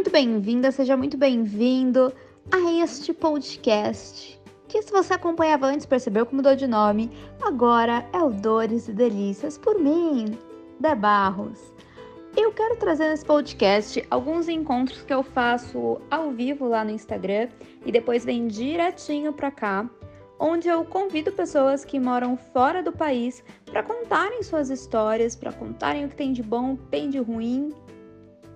[0.00, 2.10] muito bem-vinda, seja muito bem-vindo
[2.50, 4.40] a este podcast.
[4.66, 7.10] Que se você acompanhava antes, percebeu que mudou de nome,
[7.42, 10.38] agora é o Dores e Delícias por mim,
[10.80, 11.60] De Barros.
[12.34, 17.50] Eu quero trazer nesse podcast alguns encontros que eu faço ao vivo lá no Instagram
[17.84, 19.86] e depois vem direitinho para cá,
[20.38, 26.06] onde eu convido pessoas que moram fora do país para contarem suas histórias, para contarem
[26.06, 27.74] o que tem de bom, tem de ruim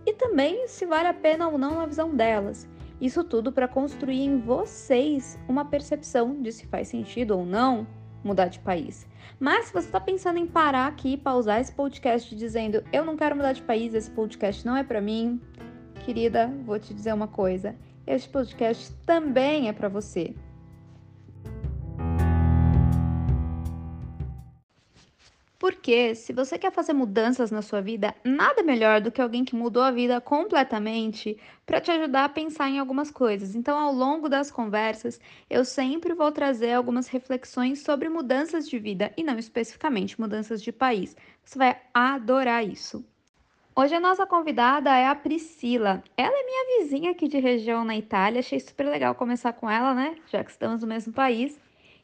[0.06, 2.68] e também se vale a pena ou não na visão delas.
[3.00, 7.86] Isso tudo para construir em vocês uma percepção de se faz sentido ou não
[8.22, 9.06] mudar de país.
[9.38, 13.36] Mas se você está pensando em parar aqui pausar esse podcast dizendo eu não quero
[13.36, 15.40] mudar de país, esse podcast não é para mim,
[16.04, 17.74] querida, vou te dizer uma coisa.
[18.06, 20.34] Este podcast também é para você.
[25.58, 29.54] Porque se você quer fazer mudanças na sua vida, nada melhor do que alguém que
[29.54, 33.54] mudou a vida completamente para te ajudar a pensar em algumas coisas.
[33.54, 39.12] Então, ao longo das conversas, eu sempre vou trazer algumas reflexões sobre mudanças de vida
[39.16, 41.16] e não especificamente mudanças de país.
[41.44, 43.04] Você vai adorar isso.
[43.76, 46.02] Hoje a nossa convidada é a Priscila.
[46.16, 48.38] Ela é minha vizinha aqui de região na Itália.
[48.38, 50.16] Achei super legal começar com ela, né?
[50.28, 51.58] Já que estamos no mesmo país.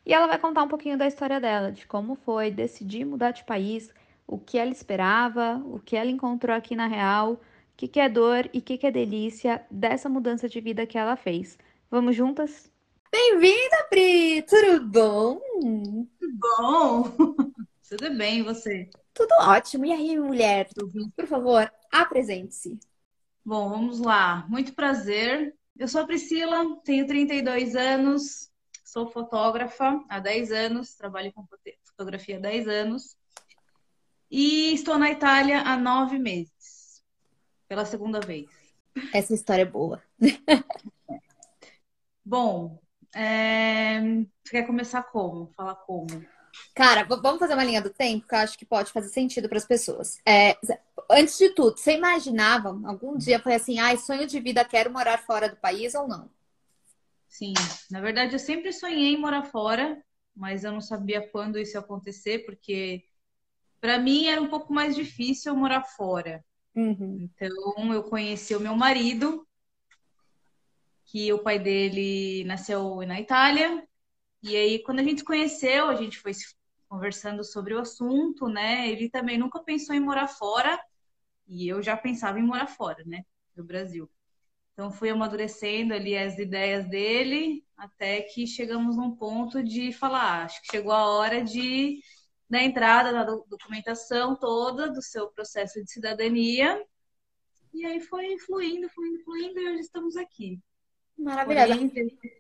[0.05, 3.45] E ela vai contar um pouquinho da história dela, de como foi decidir mudar de
[3.45, 3.93] país,
[4.27, 7.41] o que ela esperava, o que ela encontrou aqui na real, o
[7.77, 10.99] que, que é dor e o que, que é delícia dessa mudança de vida que
[10.99, 11.59] ela fez.
[11.91, 12.71] Vamos juntas?
[13.11, 14.43] Bem-vinda, Pri!
[14.43, 15.41] Tudo bom?
[16.19, 17.03] Tudo bom?
[17.89, 18.89] Tudo bem, e você?
[19.13, 19.85] Tudo ótimo.
[19.85, 20.69] E aí, mulher?
[21.17, 22.79] Por favor, apresente-se.
[23.45, 24.47] Bom, vamos lá.
[24.49, 25.57] Muito prazer.
[25.77, 28.50] Eu sou a Priscila, tenho 32 anos,
[28.91, 31.47] Sou fotógrafa há 10 anos, trabalho com
[31.85, 33.17] fotografia há 10 anos.
[34.29, 37.01] E estou na Itália há nove meses,
[37.69, 38.51] pela segunda vez.
[39.15, 40.03] Essa história é boa.
[42.25, 42.83] Bom,
[43.15, 44.01] é...
[44.43, 45.53] você quer começar como?
[45.57, 46.27] Falar como?
[46.75, 49.59] Cara, vamos fazer uma linha do tempo que eu acho que pode fazer sentido para
[49.59, 50.19] as pessoas.
[50.27, 50.59] É,
[51.09, 55.19] antes de tudo, você imaginava algum dia foi assim, ai, sonho de vida, quero morar
[55.19, 56.29] fora do país ou não?
[57.31, 57.55] Sim,
[57.91, 60.03] na verdade eu sempre sonhei em morar fora,
[60.35, 63.05] mas eu não sabia quando isso ia acontecer, porque
[63.81, 66.45] para mim era um pouco mais difícil morar fora.
[66.75, 67.31] Uhum.
[67.37, 69.47] Então eu conheci o meu marido,
[71.07, 73.87] que o pai dele nasceu na Itália,
[74.43, 76.33] e aí quando a gente se conheceu, a gente foi
[76.89, 78.89] conversando sobre o assunto, né?
[78.91, 80.79] Ele também nunca pensou em morar fora,
[81.47, 83.25] e eu já pensava em morar fora, né,
[83.55, 84.11] do Brasil.
[84.81, 90.45] Então fui amadurecendo ali as ideias dele até que chegamos num ponto de falar, ah,
[90.45, 92.01] acho que chegou a hora de
[92.49, 96.83] da entrada da documentação toda do seu processo de cidadania.
[97.75, 100.59] E aí foi fluindo, fluindo, fluindo e hoje estamos aqui.
[101.19, 101.75] Maravilhosa.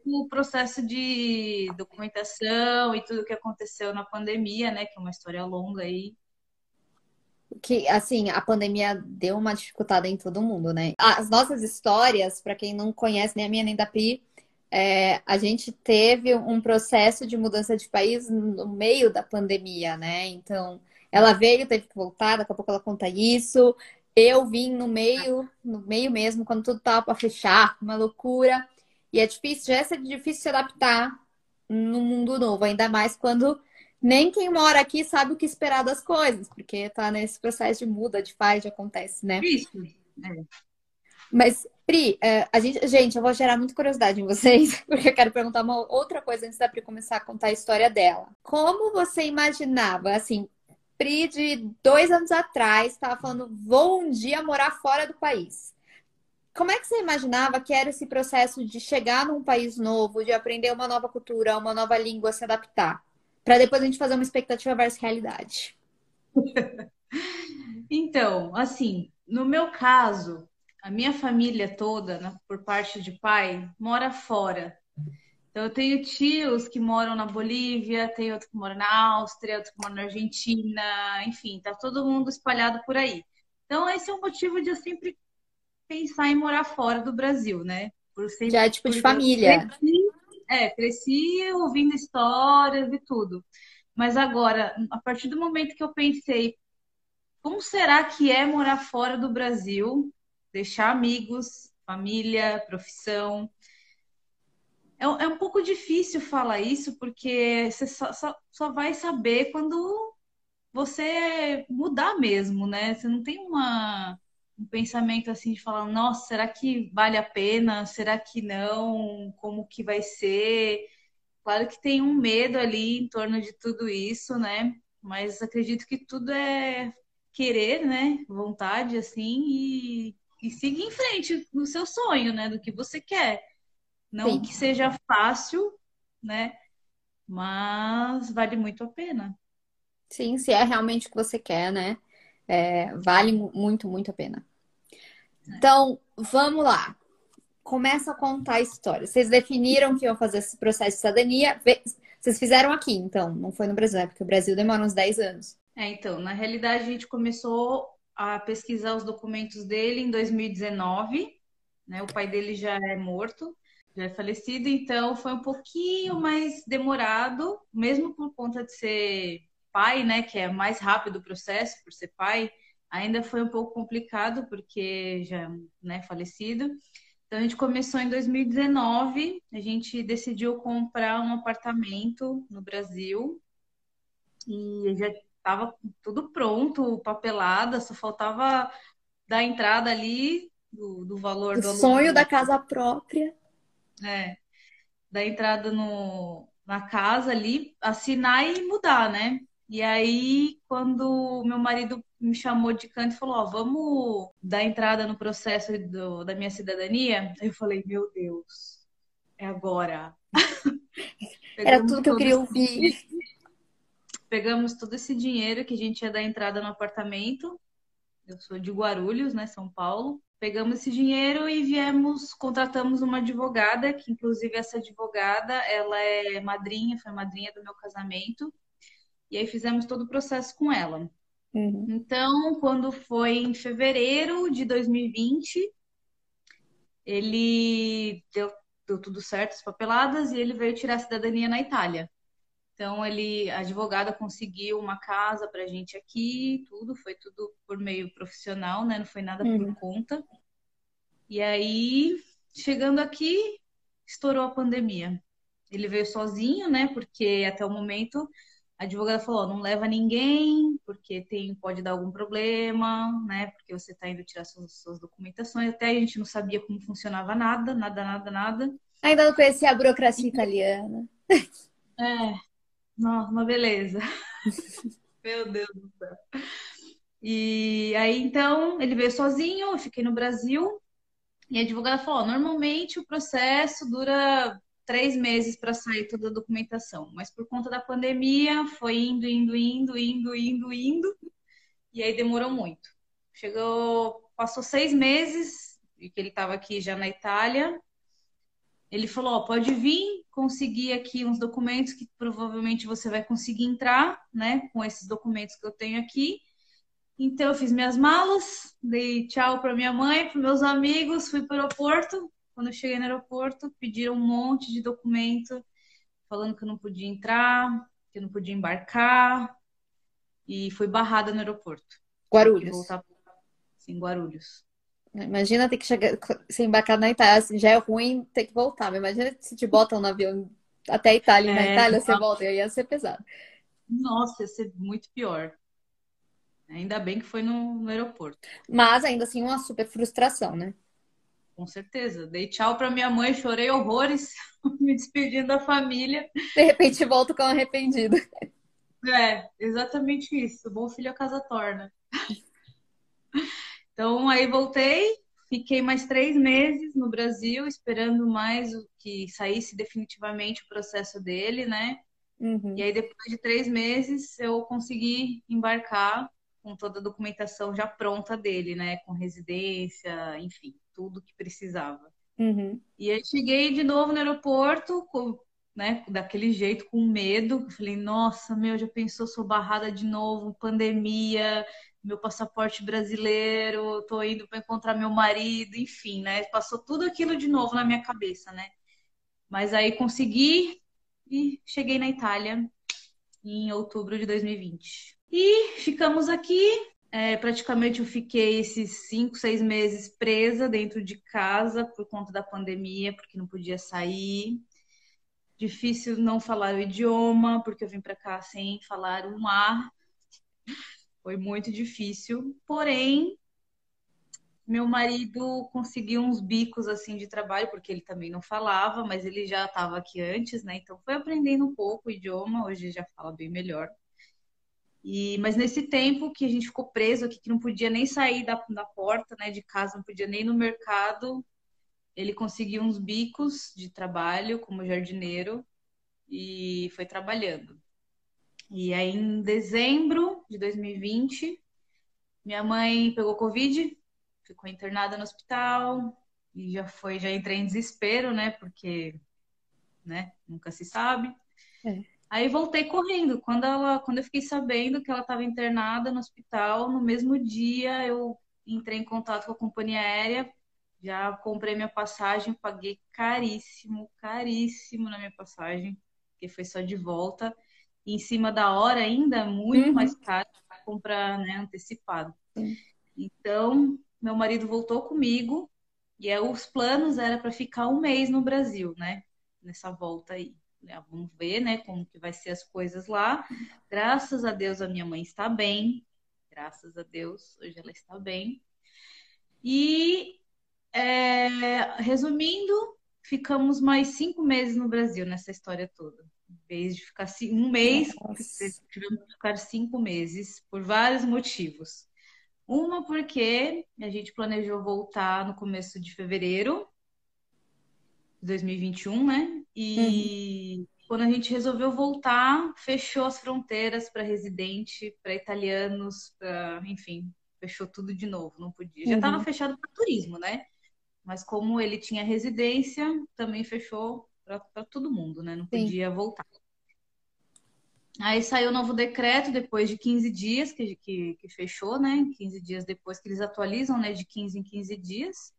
[0.07, 5.45] o processo de documentação e tudo que aconteceu na pandemia, né, que é uma história
[5.45, 6.15] longa aí,
[7.63, 10.95] que assim a pandemia deu uma dificultada em todo mundo, né?
[10.99, 14.23] As nossas histórias, para quem não conhece nem a minha nem da Pri,
[14.71, 20.29] é, a gente teve um processo de mudança de país no meio da pandemia, né?
[20.29, 23.75] Então ela veio, teve que voltar, daqui a pouco ela conta isso.
[24.15, 28.67] Eu vim no meio, no meio mesmo, quando tudo tava para fechar, uma loucura.
[29.13, 31.19] E é difícil, já é difícil se adaptar
[31.69, 33.61] no mundo novo, ainda mais quando
[34.03, 37.91] nem quem mora aqui sabe o que esperar das coisas, porque tá nesse processo de
[37.91, 39.41] muda, de faz, de acontece, né?
[39.43, 39.71] Isso.
[40.25, 40.45] É.
[41.31, 45.15] Mas, Pri, é, a gente, gente, eu vou gerar muita curiosidade em vocês, porque eu
[45.15, 48.29] quero perguntar uma outra coisa antes da Pri começar a contar a história dela.
[48.43, 50.49] Como você imaginava, assim,
[50.97, 55.75] Pri de dois anos atrás estava falando, vou um dia morar fora do país.
[56.55, 60.33] Como é que você imaginava que era esse processo de chegar num país novo, de
[60.33, 63.03] aprender uma nova cultura, uma nova língua, se adaptar?
[63.45, 65.77] Para depois a gente fazer uma expectativa versus realidade.
[67.91, 70.49] então, assim, no meu caso,
[70.83, 74.77] a minha família toda, né, por parte de pai, mora fora.
[75.51, 79.73] Então, eu tenho tios que moram na Bolívia, tem outro que mora na Áustria, outro
[79.73, 83.25] que mora na Argentina, enfim, tá todo mundo espalhado por aí.
[83.67, 85.19] Então, esse é o motivo de eu sempre
[85.89, 87.91] pensar em morar fora do Brasil, né?
[88.15, 89.69] Por sempre, Já é tipo de família.
[90.51, 93.45] É, cresci ouvindo histórias e tudo.
[93.95, 96.57] Mas agora, a partir do momento que eu pensei,
[97.43, 100.13] como será que é morar fora do Brasil,
[100.53, 103.51] deixar amigos, família, profissão?
[104.99, 110.15] É, é um pouco difícil falar isso, porque você só, só, só vai saber quando
[110.73, 112.95] você mudar mesmo, né?
[112.95, 114.19] Você não tem uma
[114.61, 117.87] um pensamento assim de falar, nossa, será que vale a pena?
[117.87, 119.33] Será que não?
[119.39, 120.87] Como que vai ser?
[121.45, 124.75] Claro que tem um medo ali em torno de tudo isso, né?
[125.03, 126.93] Mas acredito que tudo é
[127.33, 128.25] querer, né?
[128.29, 132.49] Vontade, assim, e, e seguir em frente no seu sonho, né?
[132.49, 133.43] Do que você quer.
[134.13, 134.41] Não Sim.
[134.41, 135.73] que seja fácil,
[136.23, 136.55] né?
[137.29, 139.39] Mas vale muito a pena.
[140.09, 141.97] Sim, se é realmente o que você quer, né?
[142.49, 144.45] É, vale muito, muito a pena.
[145.49, 146.97] Então, vamos lá.
[147.63, 149.07] Começa a contar a história.
[149.07, 151.61] Vocês definiram que iam fazer esse processo de cidadania.
[152.21, 155.19] Vocês fizeram aqui, então, não foi no Brasil, é porque o Brasil demora uns 10
[155.19, 155.59] anos.
[155.77, 161.35] É, então, na realidade, a gente começou a pesquisar os documentos dele em 2019.
[161.87, 162.03] Né?
[162.03, 163.57] O pai dele já é morto
[163.97, 169.41] já é falecido, então foi um pouquinho mais demorado, mesmo por conta de ser
[169.73, 172.51] pai, né, que é mais rápido o processo por ser pai,
[172.91, 175.51] ainda foi um pouco complicado porque já,
[175.83, 176.71] né, falecido.
[177.27, 183.41] Então a gente começou em 2019, a gente decidiu comprar um apartamento no Brasil
[184.49, 185.73] e já estava
[186.03, 188.71] tudo pronto, papelada, só faltava
[189.29, 193.35] dar entrada ali do, do valor o do sonho da casa própria.
[194.05, 194.37] É.
[195.11, 199.41] Da entrada no, na casa ali, assinar e mudar, né?
[199.71, 205.07] E aí, quando meu marido me chamou de canto e falou: Ó, vamos dar entrada
[205.07, 208.85] no processo do, da minha cidadania, eu falei: Meu Deus,
[209.39, 210.13] é agora.
[211.57, 212.99] Era tudo que eu queria ouvir.
[214.29, 217.61] Pegamos todo esse dinheiro que a gente ia dar entrada no apartamento.
[218.27, 223.93] Eu sou de Guarulhos, né, São Paulo pegamos esse dinheiro e viemos, contratamos uma advogada,
[223.93, 228.51] que inclusive essa advogada, ela é madrinha, foi madrinha do meu casamento,
[229.31, 231.11] e aí fizemos todo o processo com ela.
[231.53, 231.87] Uhum.
[231.89, 235.73] Então, quando foi em fevereiro de 2020,
[237.05, 238.53] ele deu,
[238.87, 242.11] deu tudo certo, as papeladas, e ele veio tirar a cidadania na Itália.
[242.75, 247.77] Então, ele, a advogada conseguiu uma casa para a gente aqui, tudo, foi tudo por
[247.79, 248.99] meio profissional, né?
[248.99, 249.67] Não foi nada uhum.
[249.67, 250.25] por conta.
[251.29, 252.17] E aí,
[252.55, 253.61] chegando aqui,
[254.07, 255.23] estourou a pandemia.
[255.71, 256.89] Ele veio sozinho, né?
[256.95, 258.29] Porque até o momento
[258.81, 263.49] a advogada falou: não leva ninguém, porque tem, pode dar algum problema, né?
[263.49, 265.69] Porque você está indo tirar suas, suas documentações.
[265.69, 268.75] Até a gente não sabia como funcionava nada, nada, nada, nada.
[269.03, 271.07] Ainda não conhecia a burocracia italiana.
[271.29, 272.35] É,
[272.97, 273.99] nossa, uma beleza.
[275.23, 276.17] Meu Deus do céu.
[277.23, 280.81] E aí, então, ele veio sozinho, eu fiquei no Brasil.
[281.51, 284.59] E a advogada falou: normalmente o processo dura
[284.91, 289.55] três meses para sair toda a documentação, mas por conta da pandemia foi indo, indo,
[289.55, 291.19] indo, indo, indo, indo,
[291.93, 292.89] e aí demorou muito.
[293.33, 297.81] Chegou, passou seis meses, e que ele estava aqui já na Itália,
[298.91, 304.21] ele falou: ó, pode vir, conseguir aqui uns documentos que provavelmente você vai conseguir entrar,
[304.35, 306.41] né, com esses documentos que eu tenho aqui.
[307.17, 311.59] Então eu fiz minhas malas, dei tchau para minha mãe, para meus amigos, fui para
[311.59, 312.33] o aeroporto.
[312.55, 315.65] Quando eu cheguei no aeroporto, pediram um monte de documento
[316.29, 319.57] falando que eu não podia entrar, que eu não podia embarcar
[320.47, 322.01] e fui barrada no aeroporto.
[322.33, 322.71] Guarulhos.
[322.71, 323.05] Voltar...
[323.79, 324.65] Sim, Guarulhos.
[325.13, 326.17] Imagina ter que chegar,
[326.49, 328.91] se embarcar na Itália, assim, já é ruim ter que voltar.
[328.91, 330.49] Mas imagina se te botam no avião
[330.89, 333.25] até a Itália, é, na Itália você volta, ia ser pesado.
[333.89, 335.53] Nossa, ia ser muito pior.
[336.69, 338.39] Ainda bem que foi no, no aeroporto.
[338.69, 340.73] Mas ainda assim, uma super frustração, né?
[341.61, 342.27] Com certeza.
[342.27, 344.33] Dei tchau para minha mãe, chorei horrores,
[344.81, 346.27] me despedindo da família.
[346.57, 348.17] De repente volto com arrependido.
[349.07, 350.71] É, exatamente isso.
[350.71, 351.93] Bom filho a casa torna.
[353.93, 355.15] Então, aí voltei,
[355.51, 361.67] fiquei mais três meses no Brasil, esperando mais o que saísse definitivamente o processo dele,
[361.67, 361.99] né?
[362.39, 362.75] Uhum.
[362.79, 366.31] E aí, depois de três meses, eu consegui embarcar
[366.63, 368.97] com toda a documentação já pronta dele, né?
[368.99, 372.13] Com residência, enfim, tudo que precisava.
[372.39, 372.79] Uhum.
[372.99, 375.39] E aí cheguei de novo no aeroporto, com,
[375.75, 377.71] né, daquele jeito, com medo.
[377.71, 381.65] Falei, nossa, meu, já pensou, sou barrada de novo, pandemia,
[382.05, 386.45] meu passaporte brasileiro, tô indo para encontrar meu marido, enfim, né?
[386.45, 388.69] Passou tudo aquilo de novo na minha cabeça, né?
[389.49, 390.83] Mas aí consegui
[391.31, 392.71] e cheguei na Itália
[393.43, 395.17] em outubro de 2020.
[395.33, 396.91] E ficamos aqui.
[397.13, 402.43] É, praticamente eu fiquei esses cinco, seis meses presa dentro de casa por conta da
[402.43, 404.61] pandemia, porque não podia sair.
[405.59, 409.91] Difícil não falar o idioma, porque eu vim para cá sem falar um A.
[411.23, 413.37] Foi muito difícil, porém
[414.67, 419.45] meu marido conseguiu uns bicos assim de trabalho, porque ele também não falava, mas ele
[419.45, 420.77] já estava aqui antes, né?
[420.77, 423.89] Então foi aprendendo um pouco o idioma, hoje já fala bem melhor.
[425.03, 428.45] E, mas nesse tempo que a gente ficou preso aqui, que não podia nem sair
[428.45, 431.45] da, da porta, né, de casa, não podia nem ir no mercado,
[432.15, 435.65] ele conseguiu uns bicos de trabalho como jardineiro
[436.29, 437.81] e foi trabalhando.
[438.71, 441.61] E aí, em dezembro de 2020,
[442.45, 443.97] minha mãe pegou Covid,
[444.45, 446.17] ficou internada no hospital
[446.55, 448.51] e já foi, já entrei em desespero, né?
[448.53, 449.19] Porque,
[450.05, 450.33] né?
[450.47, 451.35] Nunca se sabe.
[451.85, 452.20] É.
[452.31, 453.41] Aí voltei correndo.
[453.41, 458.07] Quando ela, quando eu fiquei sabendo que ela estava internada no hospital, no mesmo dia
[458.07, 460.53] eu entrei em contato com a companhia aérea,
[461.03, 466.01] já comprei minha passagem, paguei caríssimo, caríssimo na minha passagem,
[466.33, 467.55] porque foi só de volta.
[468.07, 469.93] E em cima da hora ainda, muito uhum.
[469.95, 472.35] mais caro para comprar né, antecipado.
[472.57, 472.77] Sim.
[473.17, 475.71] Então, meu marido voltou comigo
[476.19, 479.23] e aí, os planos era para ficar um mês no Brasil, né?
[479.63, 480.55] Nessa volta aí.
[480.89, 483.47] Ah, vamos ver, né, como que vai ser as coisas lá.
[483.91, 486.07] Graças a Deus a minha mãe está bem.
[486.51, 488.63] Graças a Deus, hoje ela está bem.
[489.63, 490.41] E
[490.93, 496.25] é, resumindo, ficamos mais cinco meses no Brasil nessa história toda.
[496.49, 498.09] Em vez de ficar um mês,
[498.91, 502.09] tivemos que ficar cinco meses por vários motivos.
[502.67, 506.89] Uma porque a gente planejou voltar no começo de fevereiro
[508.43, 509.63] 2021, né?
[509.75, 510.87] E uhum.
[511.09, 517.87] quando a gente resolveu voltar, fechou as fronteiras para residente, para italianos, para, enfim, fechou
[517.87, 519.07] tudo de novo, não podia.
[519.07, 519.45] Já estava uhum.
[519.45, 520.65] fechado para turismo, né?
[521.25, 525.55] Mas como ele tinha residência, também fechou para todo mundo, né?
[525.55, 526.15] Não podia Sim.
[526.15, 526.47] voltar.
[528.21, 532.27] Aí saiu o novo decreto depois de 15 dias que, que, que, fechou, né?
[532.37, 534.13] 15 dias depois que eles atualizam, né?
[534.13, 535.55] De 15 em 15 dias.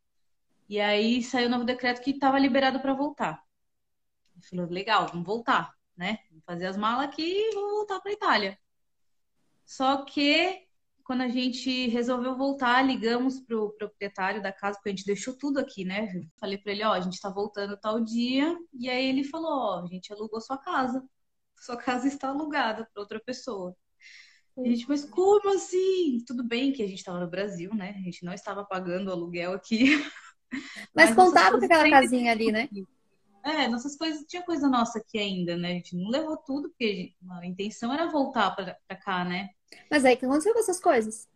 [0.72, 3.44] E aí saiu o novo decreto que estava liberado para voltar.
[4.34, 6.20] Ele falou, legal, vamos voltar, né?
[6.30, 8.58] Vamos fazer as malas aqui e vamos voltar para Itália.
[9.66, 10.66] Só que
[11.04, 15.60] quando a gente resolveu voltar, ligamos pro proprietário da casa, porque a gente deixou tudo
[15.60, 16.08] aqui, né?
[16.40, 18.58] falei para ele, ó, a gente está voltando tal dia.
[18.74, 21.06] E aí ele falou, ó, a gente alugou sua casa
[21.62, 23.76] sua casa está alugada para outra pessoa.
[24.58, 26.24] A gente, mas como assim?
[26.26, 27.92] Tudo bem que a gente estava no Brasil, né?
[27.98, 29.86] A gente não estava pagando o aluguel aqui.
[30.94, 32.70] Mas, mas contava com aquela casinha ali, né?
[33.44, 35.70] É, nossas coisas, tinha coisa nossa aqui ainda, né?
[35.70, 39.50] A gente não levou tudo, porque a, gente, a intenção era voltar para cá, né?
[39.90, 41.28] Mas aí, o que aconteceu com essas coisas?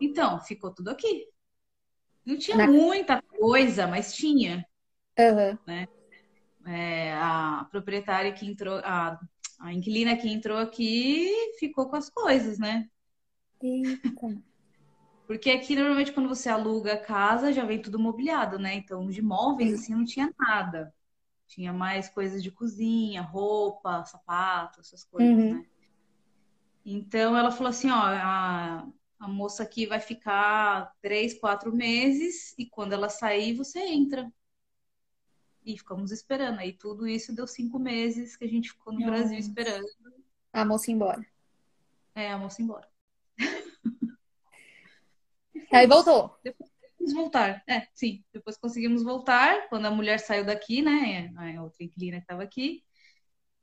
[0.00, 1.28] Então, ficou tudo aqui.
[2.24, 2.66] Não tinha Na...
[2.66, 4.66] muita coisa, mas tinha.
[5.18, 5.58] Uhum.
[5.66, 5.86] Né?
[6.66, 9.20] É, a proprietária que entrou, a
[9.64, 12.86] a inquilina que entrou aqui ficou com as coisas, né?
[13.62, 14.42] Eita.
[15.26, 18.74] Porque aqui, normalmente, quando você aluga a casa, já vem tudo mobiliado, né?
[18.74, 20.94] Então, de móveis, assim, não tinha nada.
[21.46, 25.54] Tinha mais coisas de cozinha, roupa, sapato, essas coisas, uhum.
[25.54, 25.66] né?
[26.84, 28.86] Então, ela falou assim, ó, a,
[29.18, 34.30] a moça aqui vai ficar três, quatro meses e quando ela sair, você entra.
[35.64, 36.58] E ficamos esperando.
[36.58, 39.12] Aí tudo isso deu cinco meses que a gente ficou no Nossa.
[39.12, 39.86] Brasil esperando.
[40.52, 41.26] A moça embora.
[42.14, 42.86] É, a moça embora.
[45.72, 46.36] Aí voltou.
[46.42, 47.62] Depois conseguimos voltar.
[47.68, 48.24] É, sim.
[48.32, 49.68] Depois conseguimos voltar.
[49.68, 51.32] Quando a mulher saiu daqui, né?
[51.36, 52.82] A outra inquilina que estava aqui.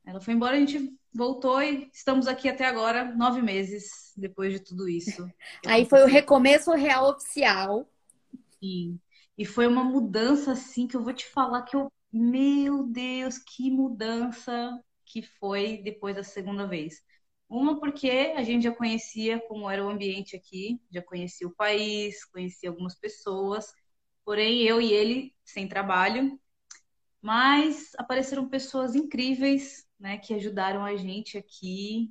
[0.04, 4.60] Ela foi embora, a gente voltou e estamos aqui até agora, nove meses depois de
[4.60, 5.30] tudo isso.
[5.66, 7.88] Aí foi o recomeço real oficial.
[8.58, 8.98] Sim.
[9.38, 13.70] E foi uma mudança assim que eu vou te falar que eu, meu Deus, que
[13.70, 17.02] mudança que foi depois da segunda vez.
[17.52, 22.24] Uma porque a gente já conhecia como era o ambiente aqui, já conhecia o país,
[22.24, 23.66] conhecia algumas pessoas,
[24.24, 26.40] porém eu e ele sem trabalho,
[27.20, 32.10] mas apareceram pessoas incríveis, né, que ajudaram a gente aqui.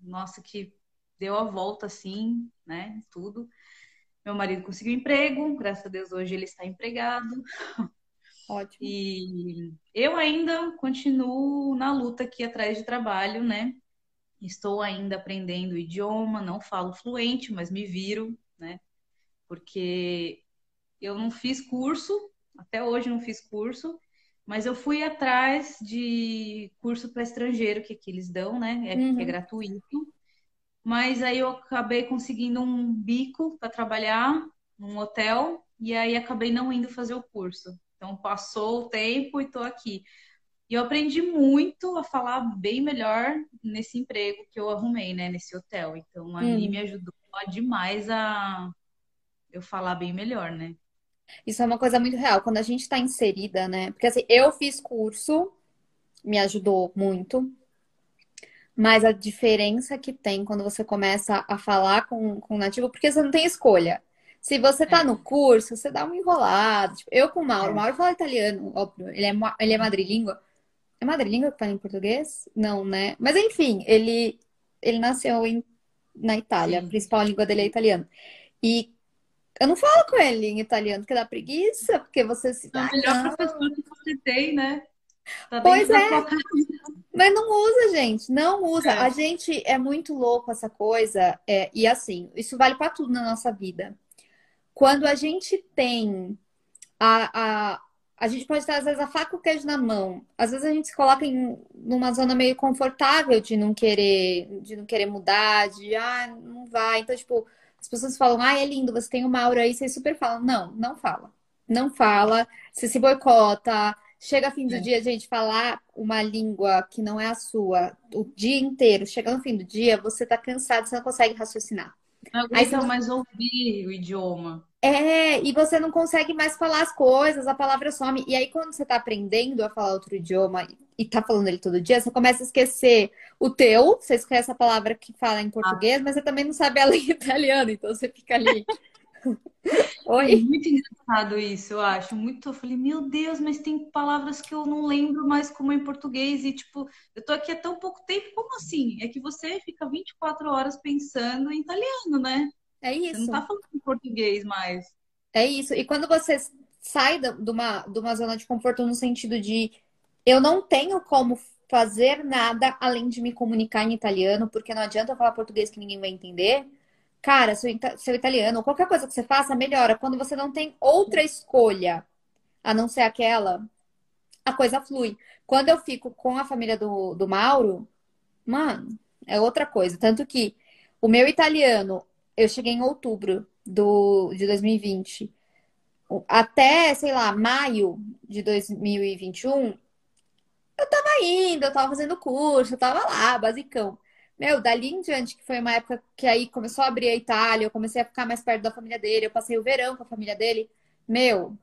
[0.00, 0.72] Nossa, que
[1.18, 3.46] deu a volta assim, né, tudo.
[4.24, 7.44] Meu marido conseguiu emprego, graças a Deus hoje ele está empregado.
[8.48, 8.78] Ótimo.
[8.88, 13.74] E eu ainda continuo na luta aqui atrás de trabalho, né?
[14.40, 18.80] Estou ainda aprendendo o idioma, não falo fluente, mas me viro, né?
[19.48, 20.42] Porque
[21.00, 22.12] eu não fiz curso,
[22.56, 23.98] até hoje não fiz curso,
[24.44, 28.82] mas eu fui atrás de curso para estrangeiro que aqui eles dão, né?
[28.86, 29.20] É, uhum.
[29.20, 30.14] é gratuito.
[30.84, 34.40] Mas aí eu acabei conseguindo um bico para trabalhar
[34.78, 37.76] num hotel e aí acabei não indo fazer o curso.
[37.96, 40.04] Então passou o tempo e estou aqui.
[40.68, 45.56] E eu aprendi muito a falar bem melhor nesse emprego que eu arrumei, né, nesse
[45.56, 45.96] hotel.
[45.96, 46.70] Então ali hum.
[46.70, 47.14] me ajudou
[47.48, 48.70] demais a
[49.52, 50.74] eu falar bem melhor, né?
[51.46, 52.40] Isso é uma coisa muito real.
[52.40, 53.90] Quando a gente está inserida, né?
[53.90, 55.52] Porque assim, eu fiz curso,
[56.24, 57.50] me ajudou muito.
[58.74, 63.10] Mas a diferença que tem quando você começa a falar com, com o nativo, porque
[63.10, 64.02] você não tem escolha.
[64.40, 65.04] Se você tá é.
[65.04, 66.94] no curso, você dá uma enrolada.
[66.94, 67.74] Tipo, eu com o Mauro, o é.
[67.74, 70.40] Mauro fala italiano, óbvio, ele é, ele é madrilíngua.
[71.00, 72.48] É madrilíngua que fala em português?
[72.54, 73.16] Não, né?
[73.18, 74.38] Mas enfim, ele,
[74.80, 75.62] ele nasceu em,
[76.14, 76.86] na Itália, Sim.
[76.86, 78.08] a principal língua dele é italiano.
[78.62, 78.94] E
[79.60, 82.70] eu não falo com ele em italiano, porque dá preguiça, porque você se.
[82.74, 84.82] É o melhor professor que você tem, né?
[85.50, 86.08] Tá pois é.
[87.12, 88.30] Mas não usa, gente.
[88.30, 88.90] Não usa.
[88.90, 88.98] É.
[88.98, 91.38] A gente é muito louco essa coisa.
[91.46, 93.96] É, e assim, isso vale para tudo na nossa vida.
[94.74, 96.38] Quando a gente tem
[97.00, 97.30] a,
[97.72, 97.82] a,
[98.18, 100.24] a gente pode ter, às vezes, a faca e o queijo na mão.
[100.38, 104.74] Às vezes a gente se coloca em numa zona meio confortável de não querer, de
[104.74, 107.00] não querer mudar, de ah, não vai.
[107.00, 107.46] Então, tipo,
[107.78, 110.42] as pessoas falam, ah, é lindo, você tem uma aura aí, vocês super falam.
[110.42, 111.30] Não, não fala.
[111.68, 113.94] Não fala, você se boicota.
[114.18, 114.80] Chega fim do é.
[114.80, 119.06] dia, gente, falar uma língua que não é a sua o dia inteiro.
[119.06, 121.94] Chega no fim do dia, você tá cansado, você não consegue raciocinar.
[122.32, 124.66] Não Aí você mais ouvir o idioma.
[124.82, 128.24] É, e você não consegue mais falar as coisas, a palavra some.
[128.26, 130.66] E aí, quando você tá aprendendo a falar outro idioma
[130.96, 134.54] e tá falando ele todo dia, você começa a esquecer o teu, você esquece a
[134.54, 136.04] palavra que fala em português, ah.
[136.04, 138.64] mas você também não sabe a língua italiana, então você fica ali.
[140.06, 140.32] Oi?
[140.32, 142.14] É muito engraçado isso, eu acho.
[142.14, 142.48] Muito.
[142.48, 146.44] Eu falei, meu Deus, mas tem palavras que eu não lembro mais como em português.
[146.44, 148.98] E, tipo, eu tô aqui há tão pouco tempo, como assim?
[149.02, 152.48] É que você fica 24 horas pensando em italiano, né?
[152.80, 153.24] É isso.
[153.24, 154.86] Você não tá falando em português mais.
[155.32, 155.74] É isso.
[155.74, 156.36] E quando você
[156.80, 159.72] sai de uma, de uma zona de conforto no sentido de
[160.24, 165.12] eu não tenho como fazer nada além de me comunicar em italiano, porque não adianta
[165.12, 166.64] eu falar português que ninguém vai entender
[167.26, 169.98] cara, seu, seu italiano, qualquer coisa que você faça, melhora.
[169.98, 172.06] Quando você não tem outra escolha
[172.62, 173.68] a não ser aquela,
[174.44, 175.18] a coisa flui.
[175.44, 177.88] Quando eu fico com a família do, do Mauro,
[178.46, 179.98] mano, é outra coisa.
[179.98, 180.54] Tanto que
[181.00, 185.28] o meu italiano, eu cheguei em outubro do, de 2020.
[186.28, 189.76] Até, sei lá, maio de 2021,
[190.78, 193.98] eu tava indo, eu tava fazendo curso, eu tava lá, basicão.
[194.38, 197.66] Meu, dali em diante, que foi uma época que aí começou a abrir a Itália,
[197.66, 200.06] eu comecei a ficar mais perto da família dele, eu passei o verão com a
[200.06, 200.68] família dele.
[201.08, 201.56] Meu,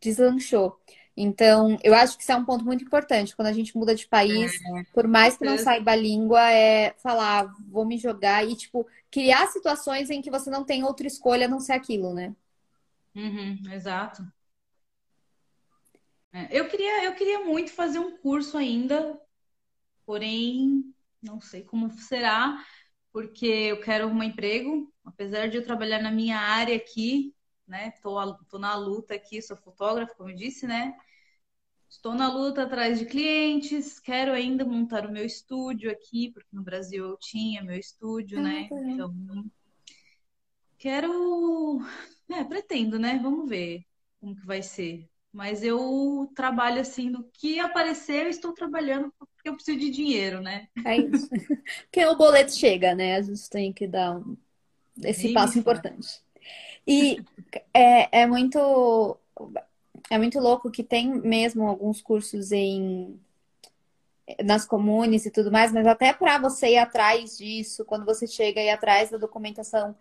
[0.00, 0.78] deslanchou.
[1.16, 3.34] Então, eu acho que isso é um ponto muito importante.
[3.34, 6.94] Quando a gente muda de país, é, por mais que não saiba a língua, é
[6.98, 11.46] falar, vou me jogar e, tipo, criar situações em que você não tem outra escolha
[11.46, 12.34] a não ser aquilo, né?
[13.16, 14.22] Uhum, exato.
[16.32, 19.20] É, eu, queria, eu queria muito fazer um curso ainda,
[20.06, 22.64] porém não sei como será,
[23.12, 27.34] porque eu quero um emprego, apesar de eu trabalhar na minha área aqui,
[27.66, 27.90] né?
[28.02, 30.96] Tô, tô na luta aqui, sou fotógrafo, como eu disse, né?
[31.88, 36.62] Estou na luta atrás de clientes, quero ainda montar o meu estúdio aqui, porque no
[36.62, 38.68] Brasil eu tinha meu estúdio, ah, né?
[38.68, 39.14] Tá então,
[40.78, 41.80] quero,
[42.30, 43.18] é, pretendo, né?
[43.22, 43.84] Vamos ver
[44.20, 45.08] como que vai ser.
[45.32, 49.12] Mas eu trabalho assim, no que aparecer, eu estou trabalhando
[49.48, 50.68] porque eu preciso de dinheiro, né?
[50.84, 51.28] É isso.
[51.84, 53.16] porque o boleto chega, né?
[53.16, 54.36] A gente tem que dar um...
[55.02, 56.20] esse passo importante.
[56.86, 57.22] E
[57.72, 59.16] é, é muito
[60.10, 63.18] é muito louco que tem mesmo alguns cursos em
[64.44, 68.60] nas comunes e tudo mais, mas até para você ir atrás disso, quando você chega
[68.60, 69.96] e atrás da documentação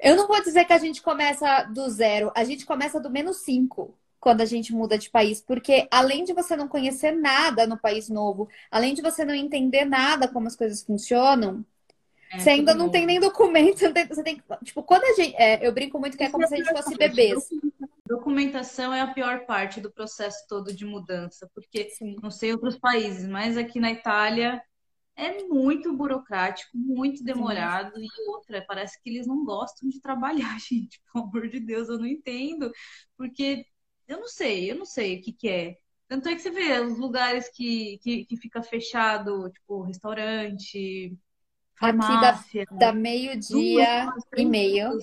[0.00, 3.44] eu não vou dizer que a gente começa do zero, a gente começa do menos
[3.44, 7.76] cinco quando a gente muda de país, porque além de você não conhecer nada no
[7.76, 11.66] país novo, além de você não entender nada como as coisas funcionam,
[12.30, 15.72] é, você ainda não tem nem documento, você tem, tipo, quando a gente, é, eu
[15.72, 17.48] brinco muito que é como se a gente fosse bebês.
[18.06, 22.14] Documentação é a pior parte do processo todo de mudança, porque Sim.
[22.22, 24.62] não sei outros países, mas aqui na Itália
[25.16, 27.96] é muito burocrático, muito demorado.
[27.96, 28.04] Sim.
[28.06, 31.02] E outra, parece que eles não gostam de trabalhar, gente.
[31.12, 32.70] Pelo amor de Deus, eu não entendo.
[33.16, 33.66] Porque
[34.12, 35.76] eu não sei, eu não sei o que, que é.
[36.08, 41.16] Tanto é que você vê os lugares que, que, que fica fechado, tipo restaurante,
[41.78, 42.62] farmácia.
[42.62, 44.98] Aqui da, da meio-dia e meio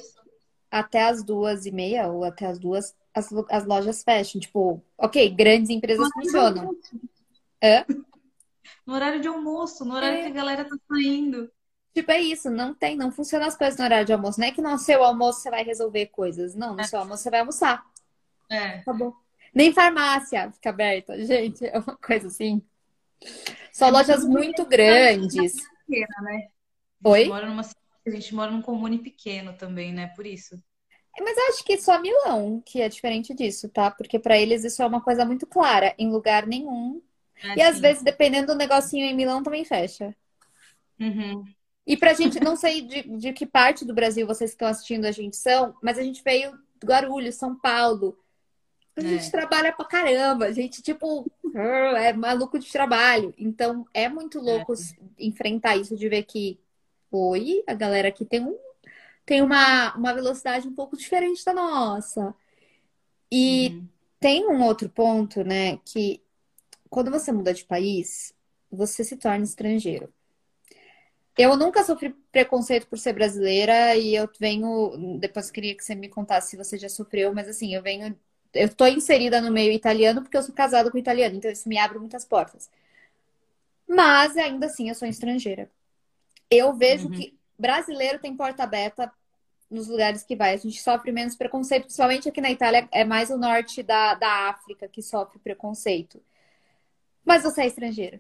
[0.70, 4.40] até as duas e meia, ou até as duas, as, as lojas fecham.
[4.40, 6.76] Tipo, ok, grandes empresas funcionam.
[7.62, 7.86] Hã?
[8.86, 10.22] no horário de almoço, no horário é.
[10.24, 11.52] que a galera tá saindo.
[11.94, 14.40] Tipo, é isso, não tem, não funciona as coisas no horário de almoço.
[14.40, 16.56] Não é que no seu almoço você vai resolver coisas.
[16.56, 16.84] Não, no é.
[16.84, 17.84] seu almoço você vai almoçar.
[18.50, 18.80] É.
[18.80, 19.16] Acabou.
[19.54, 21.24] Nem farmácia fica aberta.
[21.26, 22.62] Gente, é uma coisa assim.
[23.72, 25.56] São é lojas muito grandes.
[25.88, 26.48] Pequena, né?
[27.04, 27.20] Oi?
[27.20, 27.62] A gente, mora numa,
[28.06, 30.08] a gente mora num comune pequeno também, né?
[30.16, 30.62] Por isso.
[31.20, 33.92] Mas acho que só Milão que é diferente disso, tá?
[33.92, 35.94] Porque para eles isso é uma coisa muito clara.
[35.98, 37.02] Em lugar nenhum.
[37.44, 37.82] É, e às sim.
[37.82, 40.16] vezes, dependendo do negocinho em Milão, também fecha.
[41.00, 41.44] Uhum.
[41.88, 45.06] E pra gente, não sei de, de que parte do Brasil vocês que estão assistindo
[45.06, 48.18] a gente são, mas a gente veio do Guarulhos, São Paulo.
[49.00, 49.32] A gente é.
[49.32, 51.30] trabalha pra caramba, a gente, tipo,
[51.98, 53.34] é maluco de trabalho.
[53.38, 54.78] Então, é muito louco é.
[55.18, 56.60] enfrentar isso de ver que,
[57.12, 58.58] oi, a galera aqui tem, um,
[59.26, 62.34] tem uma, uma velocidade um pouco diferente da nossa.
[63.32, 63.88] E uhum.
[64.20, 66.22] tem um outro ponto, né, que
[66.90, 68.34] quando você muda de país,
[68.72, 70.12] você se torna estrangeiro.
[71.38, 75.18] Eu nunca sofri preconceito por ser brasileira e eu venho.
[75.20, 78.18] Depois queria que você me contasse se você já sofreu, mas assim, eu venho.
[78.54, 81.78] Eu tô inserida no meio italiano porque eu sou casada com italiano, então isso me
[81.78, 82.70] abre muitas portas.
[83.88, 85.70] Mas ainda assim, eu sou estrangeira.
[86.50, 87.12] Eu vejo uhum.
[87.12, 89.12] que brasileiro tem porta aberta
[89.70, 90.54] nos lugares que vai.
[90.54, 94.50] A gente sofre menos preconceito, principalmente aqui na Itália, é mais o norte da, da
[94.50, 96.22] África que sofre preconceito.
[97.24, 98.20] Mas você é estrangeira.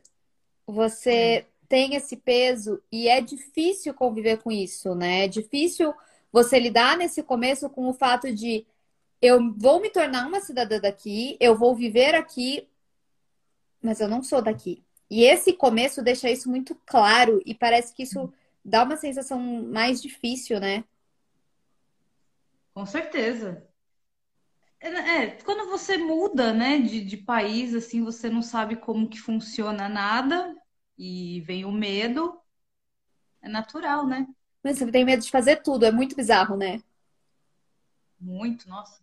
[0.67, 5.25] Você uhum tem esse peso e é difícil conviver com isso, né?
[5.25, 5.93] É difícil
[6.31, 8.65] você lidar nesse começo com o fato de
[9.21, 12.67] eu vou me tornar uma cidadã daqui, eu vou viver aqui,
[13.81, 14.83] mas eu não sou daqui.
[15.09, 18.31] E esse começo deixa isso muito claro e parece que isso
[18.63, 20.83] dá uma sensação mais difícil, né?
[22.73, 23.67] Com certeza.
[24.79, 29.89] É, quando você muda, né, de, de país, assim, você não sabe como que funciona
[29.89, 30.55] nada,
[30.97, 32.37] e vem o medo,
[33.41, 34.27] é natural, né?
[34.61, 36.83] Mas você tem medo de fazer tudo, é muito bizarro, né?
[38.19, 39.01] Muito, nossa.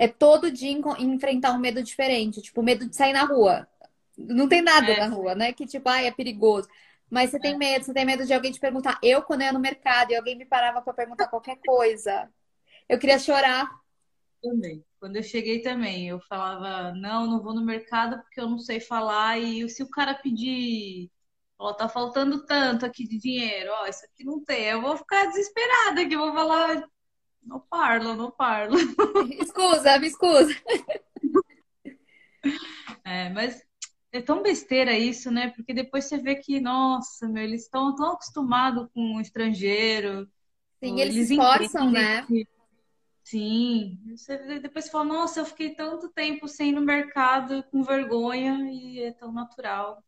[0.00, 3.68] É todo dia enfrentar um medo diferente, tipo, medo de sair na rua.
[4.16, 4.98] Não tem nada é.
[4.98, 5.52] na rua, né?
[5.52, 6.66] Que tipo, ai, é perigoso.
[7.10, 7.40] Mas você é.
[7.40, 8.98] tem medo, você tem medo de alguém te perguntar.
[9.02, 12.30] Eu, quando eu ia no mercado e alguém me parava para perguntar qualquer coisa,
[12.88, 13.68] eu queria chorar.
[14.42, 14.82] Também.
[14.98, 18.80] Quando eu cheguei também, eu falava, não, não vou no mercado porque eu não sei
[18.80, 19.38] falar.
[19.38, 21.10] E se o cara pedir
[21.60, 24.64] Ó, tá faltando tanto aqui de dinheiro, ó, isso aqui não tem.
[24.64, 26.82] Eu vou ficar desesperada aqui, vou falar,
[27.42, 28.76] não parlo, não parlo.
[29.40, 30.54] Escusa, me escusa.
[33.04, 33.62] É, mas
[34.12, 35.50] é tão besteira isso, né?
[35.50, 40.28] Porque depois você vê que, nossa, meu, eles estão tão acostumados com o estrangeiro.
[40.82, 42.24] Sim, eles, eles esforçam, né?
[42.26, 42.46] Que...
[43.22, 43.98] Sim.
[44.16, 48.70] Você, depois você fala, nossa, eu fiquei tanto tempo sem ir no mercado com vergonha
[48.70, 50.02] e é tão natural.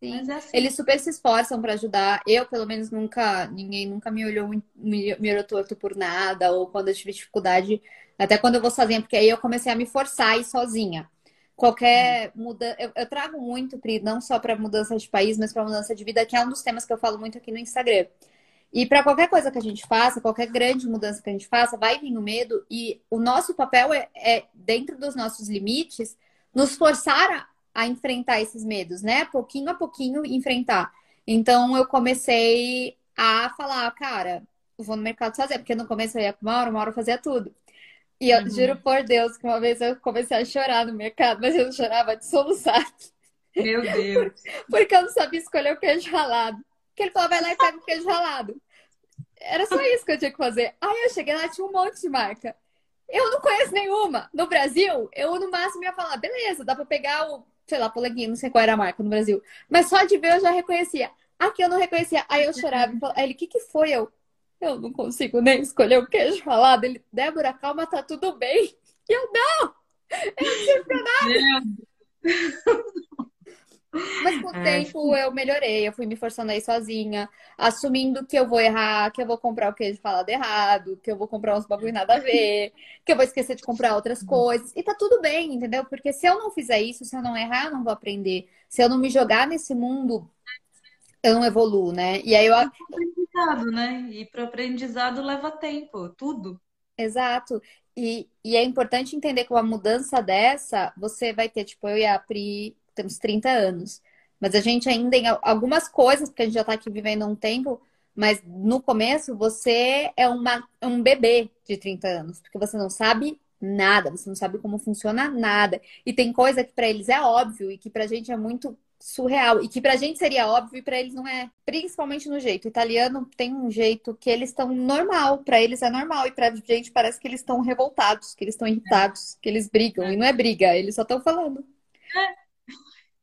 [0.00, 0.30] Sim.
[0.30, 0.50] É assim.
[0.52, 2.22] Eles super se esforçam para ajudar.
[2.26, 6.68] Eu, pelo menos, nunca, ninguém nunca me olhou, me, me olhou torto por nada, ou
[6.68, 7.82] quando eu tive dificuldade,
[8.18, 11.08] até quando eu vou sozinha, porque aí eu comecei a me forçar a ir sozinha.
[11.56, 12.44] Qualquer hum.
[12.44, 12.76] mudança.
[12.78, 16.04] Eu, eu, trago muito, Pri, não só para mudança de país, mas para mudança de
[16.04, 18.06] vida, que é um dos temas que eu falo muito aqui no Instagram.
[18.72, 21.76] E para qualquer coisa que a gente faça, qualquer grande mudança que a gente faça,
[21.76, 26.16] vai vir o medo, e o nosso papel é, é dentro dos nossos limites,
[26.54, 29.24] nos forçar a enfrentar esses medos, né?
[29.26, 30.92] Pouquinho a pouquinho enfrentar.
[31.26, 34.42] Então eu comecei a falar, cara,
[34.78, 36.90] eu vou no mercado fazer, porque no começo eu ia com uma hora, uma hora
[36.90, 37.54] eu fazia tudo.
[38.20, 38.50] E eu uhum.
[38.50, 42.16] juro por Deus que uma vez eu comecei a chorar no mercado, mas eu chorava
[42.16, 42.84] de soluçar.
[43.56, 44.32] Meu Deus.
[44.68, 46.58] Porque eu não sabia escolher o queijo ralado.
[46.88, 48.60] Porque ele falou, vai lá e pega o queijo ralado.
[49.40, 50.74] Era só isso que eu tinha que fazer.
[50.80, 52.56] Aí eu cheguei lá, tinha um monte de marca.
[53.08, 54.28] Eu não conheço nenhuma.
[54.34, 58.30] No Brasil, eu no máximo ia falar, beleza, dá pra pegar o sei lá, poleguinho,
[58.30, 59.42] não sei qual era a marca no Brasil.
[59.68, 61.10] Mas só de ver eu já reconhecia.
[61.38, 62.24] Aqui eu não reconhecia.
[62.28, 62.92] Aí eu chorava.
[63.14, 63.90] Aí ele, o que que foi?
[63.90, 64.10] Eu,
[64.60, 66.84] eu não consigo nem escolher o queijo falado.
[66.84, 68.74] Ele, Débora, calma, tá tudo bem.
[69.08, 69.74] E eu, não!
[70.10, 70.84] Eu não sei
[72.24, 73.27] nada.
[73.92, 78.38] Mas com o é, tempo eu melhorei, eu fui me forçando aí sozinha, assumindo que
[78.38, 81.56] eu vou errar, que eu vou comprar o queijo falado errado, que eu vou comprar
[81.56, 82.72] uns bagulho nada a ver,
[83.04, 84.72] que eu vou esquecer de comprar outras coisas.
[84.76, 85.84] E tá tudo bem, entendeu?
[85.86, 88.48] Porque se eu não fizer isso, se eu não errar, eu não vou aprender.
[88.68, 90.30] Se eu não me jogar nesse mundo,
[91.22, 92.20] eu não evoluo, né?
[92.20, 92.54] E aí eu.
[92.54, 94.08] Aprendizado, né?
[94.10, 96.60] E para aprendizado leva tempo, tudo.
[96.96, 97.62] Exato.
[97.96, 102.06] E, e é importante entender que uma mudança dessa, você vai ter, tipo, eu e
[102.06, 104.02] a Pri temos 30 anos.
[104.40, 107.34] Mas a gente ainda tem algumas coisas, porque a gente já está aqui vivendo um
[107.34, 107.80] tempo,
[108.14, 113.40] mas no começo você é uma, um bebê de 30 anos, porque você não sabe
[113.60, 115.80] nada, você não sabe como funciona nada.
[116.06, 118.76] E tem coisa que para eles é óbvio e que para a gente é muito
[119.00, 121.50] surreal e que pra gente seria óbvio e pra eles não é.
[121.64, 122.64] Principalmente no jeito.
[122.64, 126.54] O italiano tem um jeito que eles estão normal, para eles é normal e pra
[126.54, 130.26] gente parece que eles estão revoltados, que eles estão irritados, que eles brigam e não
[130.26, 131.64] é briga, eles só estão falando.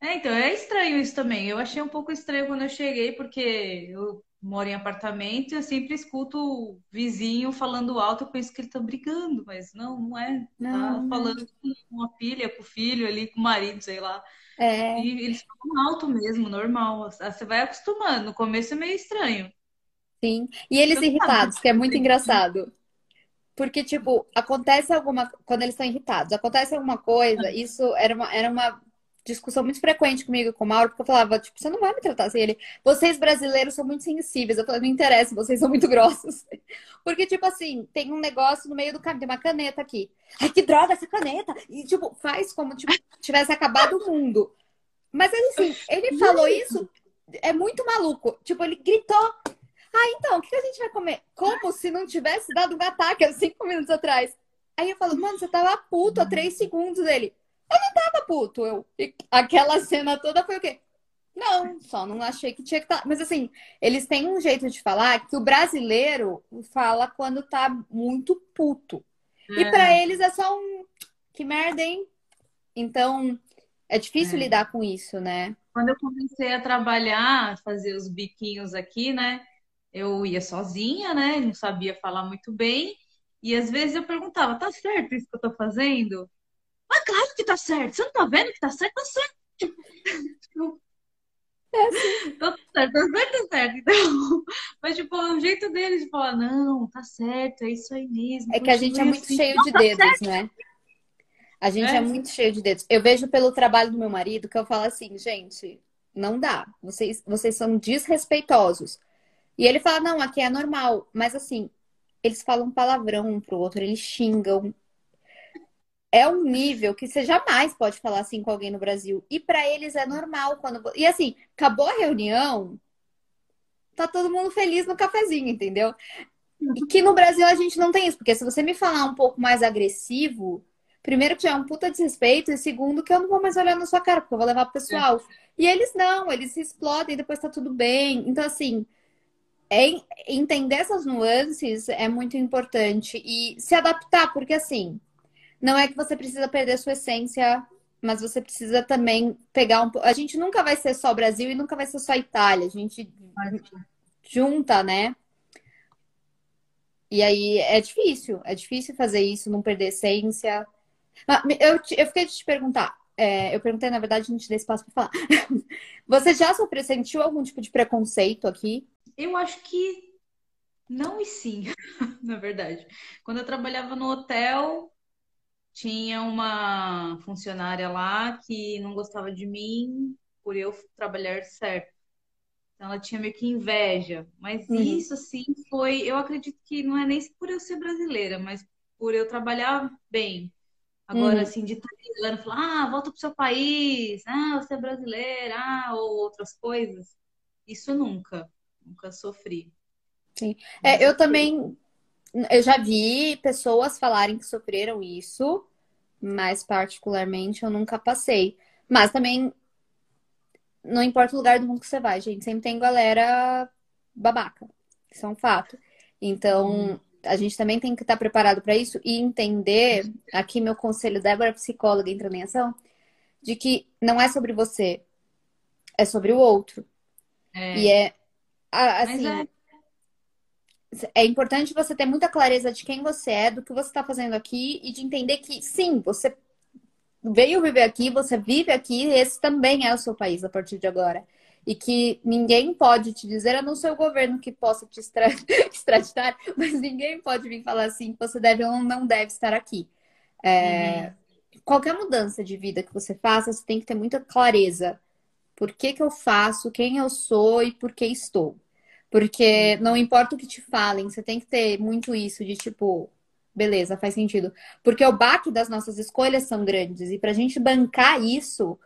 [0.05, 1.47] É, então, é estranho isso também.
[1.47, 5.63] Eu achei um pouco estranho quando eu cheguei, porque eu moro em apartamento e eu
[5.63, 10.17] sempre escuto o vizinho falando alto, eu penso que ele tá brigando, mas não, não
[10.17, 10.41] é.
[10.41, 11.47] Tá não, tá falando
[11.89, 14.23] com a filha, com o filho ali, com o marido, sei lá.
[14.59, 15.01] É.
[15.01, 17.09] E eles falam alto mesmo, normal.
[17.09, 18.25] Você vai acostumando.
[18.25, 19.51] No começo é meio estranho.
[20.23, 20.47] Sim.
[20.69, 22.71] E eles então, irritados, que é muito engraçado.
[23.55, 25.31] Porque, tipo, acontece alguma.
[25.45, 28.84] Quando eles estão irritados, acontece alguma coisa, isso era uma, era uma
[29.25, 31.99] discussão muito frequente comigo com o Mauro, porque eu falava, tipo, você não vai me
[31.99, 32.39] tratar assim.
[32.39, 34.57] Ele, vocês brasileiros são muito sensíveis.
[34.57, 36.45] Eu falei, não interessa, vocês são muito grossos.
[37.03, 40.09] Porque, tipo assim, tem um negócio no meio do caminho, tem uma caneta aqui.
[40.41, 41.53] Ai, que droga essa caneta!
[41.69, 44.51] E, tipo, faz como tipo, tivesse acabado o mundo.
[45.11, 46.89] Mas, assim, ele falou isso,
[47.41, 48.39] é muito maluco.
[48.43, 49.33] Tipo, ele gritou.
[49.93, 51.21] Ah, então, o que a gente vai comer?
[51.33, 54.35] Como se não tivesse dado um ataque há cinco minutos atrás.
[54.77, 57.33] Aí eu falo, mano, você tava puto há três segundos dele.
[57.71, 58.65] Eu não tava puto.
[58.65, 58.85] Eu...
[59.29, 60.79] aquela cena toda foi o quê?
[61.35, 63.01] Não, só não achei que tinha que estar.
[63.01, 63.03] Tá...
[63.05, 63.49] Mas assim,
[63.81, 69.03] eles têm um jeito de falar que o brasileiro fala quando tá muito puto.
[69.49, 69.61] É.
[69.61, 70.85] E para eles é só um.
[71.33, 72.07] Que merda, hein?
[72.73, 73.37] Então,
[73.89, 74.43] é difícil é.
[74.43, 75.55] lidar com isso, né?
[75.73, 79.45] Quando eu comecei a trabalhar, fazer os biquinhos aqui, né?
[79.91, 81.39] Eu ia sozinha, né?
[81.39, 82.95] Não sabia falar muito bem.
[83.43, 86.29] E às vezes eu perguntava, tá certo isso que eu tô fazendo?
[86.95, 87.93] Mas claro que tá certo.
[87.93, 88.93] Você não tá vendo que tá certo?
[88.93, 89.35] Tá certo.
[91.73, 92.31] É assim.
[92.37, 93.77] Tá certo, tá certo, tá certo.
[93.77, 94.43] Então,
[94.81, 98.55] mas, tipo, o jeito deles de falar, não, tá certo, é isso aí mesmo.
[98.55, 99.35] É que a gente é muito assim.
[99.35, 100.49] cheio de tá dedos, né?
[101.59, 101.97] A gente é.
[101.97, 102.85] é muito cheio de dedos.
[102.89, 105.81] Eu vejo pelo trabalho do meu marido que eu falo assim, gente,
[106.13, 106.65] não dá.
[106.81, 108.99] Vocês, vocês são desrespeitosos.
[109.57, 111.09] E ele fala, não, aqui é normal.
[111.11, 111.69] Mas assim,
[112.23, 114.73] eles falam palavrão um pro outro, eles xingam,
[116.15, 119.21] é um nível que você jamais pode falar assim com alguém no Brasil.
[119.29, 120.81] E para eles é normal quando.
[120.95, 122.79] E assim, acabou a reunião,
[123.93, 125.93] tá todo mundo feliz no cafezinho, entendeu?
[126.61, 129.13] E que no Brasil a gente não tem isso, porque se você me falar um
[129.13, 130.63] pouco mais agressivo,
[131.03, 133.75] primeiro que já é um puta desrespeito, e segundo que eu não vou mais olhar
[133.75, 135.17] na sua cara, porque eu vou levar pro pessoal.
[135.17, 135.21] É.
[135.57, 138.23] E eles não, eles se explodem e depois tá tudo bem.
[138.25, 138.85] Então, assim,
[139.69, 139.87] é,
[140.29, 144.97] entender essas nuances é muito importante e se adaptar, porque assim
[145.65, 147.65] não é que você precisa perder sua essência,
[147.99, 151.75] mas você precisa também pegar um A gente nunca vai ser só Brasil e nunca
[151.75, 152.67] vai ser só Itália.
[152.67, 153.11] A gente
[154.21, 155.15] junta, né?
[157.09, 160.67] E aí é difícil, é difícil fazer isso, não perder essência.
[161.59, 164.85] Eu, eu fiquei de te perguntar, é, eu perguntei, na verdade, a gente deu espaço
[164.85, 165.11] para falar.
[166.07, 168.87] Você já sofreu, sentiu algum tipo de preconceito aqui?
[169.17, 170.13] Eu acho que
[170.87, 171.65] não e sim,
[172.21, 172.85] na verdade.
[173.23, 174.91] Quando eu trabalhava no hotel,
[175.75, 181.93] tinha uma funcionária lá que não gostava de mim por eu trabalhar certo.
[182.75, 184.25] Então ela tinha meio que inveja.
[184.39, 184.79] Mas uhum.
[184.79, 186.01] isso, assim, foi.
[186.01, 188.65] Eu acredito que não é nem por eu ser brasileira, mas
[188.97, 190.51] por eu trabalhar bem.
[191.05, 191.41] Agora, uhum.
[191.41, 196.19] assim, de italiano, falar, ah, volta pro seu país, ah, você é brasileira, ah, ou
[196.19, 197.17] outras coisas.
[197.67, 198.49] Isso nunca.
[198.83, 199.73] Nunca sofri.
[200.35, 200.55] Sim.
[200.81, 201.77] É, eu também
[202.49, 205.65] eu já vi pessoas falarem que sofreram isso,
[206.21, 208.57] mas particularmente eu nunca passei.
[208.89, 209.53] Mas também
[210.83, 213.69] não importa o lugar do mundo que você vai, gente, sempre tem galera
[214.13, 214.67] babaca.
[215.11, 215.77] Isso é um fato.
[216.21, 221.21] Então, a gente também tem que estar preparado para isso e entender, aqui meu conselho,
[221.21, 222.73] Débora, psicóloga, entra em ação,
[223.41, 225.01] de que não é sobre você,
[225.97, 226.85] é sobre o outro.
[227.53, 227.77] É.
[227.77, 228.13] E é
[228.71, 229.47] assim,
[231.13, 234.33] é importante você ter muita clareza de quem você é, do que você está fazendo
[234.33, 236.35] aqui e de entender que sim, você
[237.23, 240.87] veio viver aqui, você vive aqui, esse também é o seu país a partir de
[240.87, 241.25] agora.
[241.65, 244.99] E que ninguém pode te dizer, a não ser o governo que possa te
[245.71, 249.87] extraditar, mas ninguém pode vir falar assim que você deve ou não deve estar aqui.
[250.43, 251.13] É,
[251.53, 251.61] uhum.
[251.63, 254.99] Qualquer mudança de vida que você faça, você tem que ter muita clareza.
[255.55, 258.55] Por que, que eu faço, quem eu sou e por que estou.
[259.15, 263.09] Porque não importa o que te falem, você tem que ter muito isso de tipo,
[263.55, 264.53] beleza, faz sentido.
[264.83, 267.09] Porque o baque das nossas escolhas são grandes.
[267.09, 268.77] E pra gente bancar isso,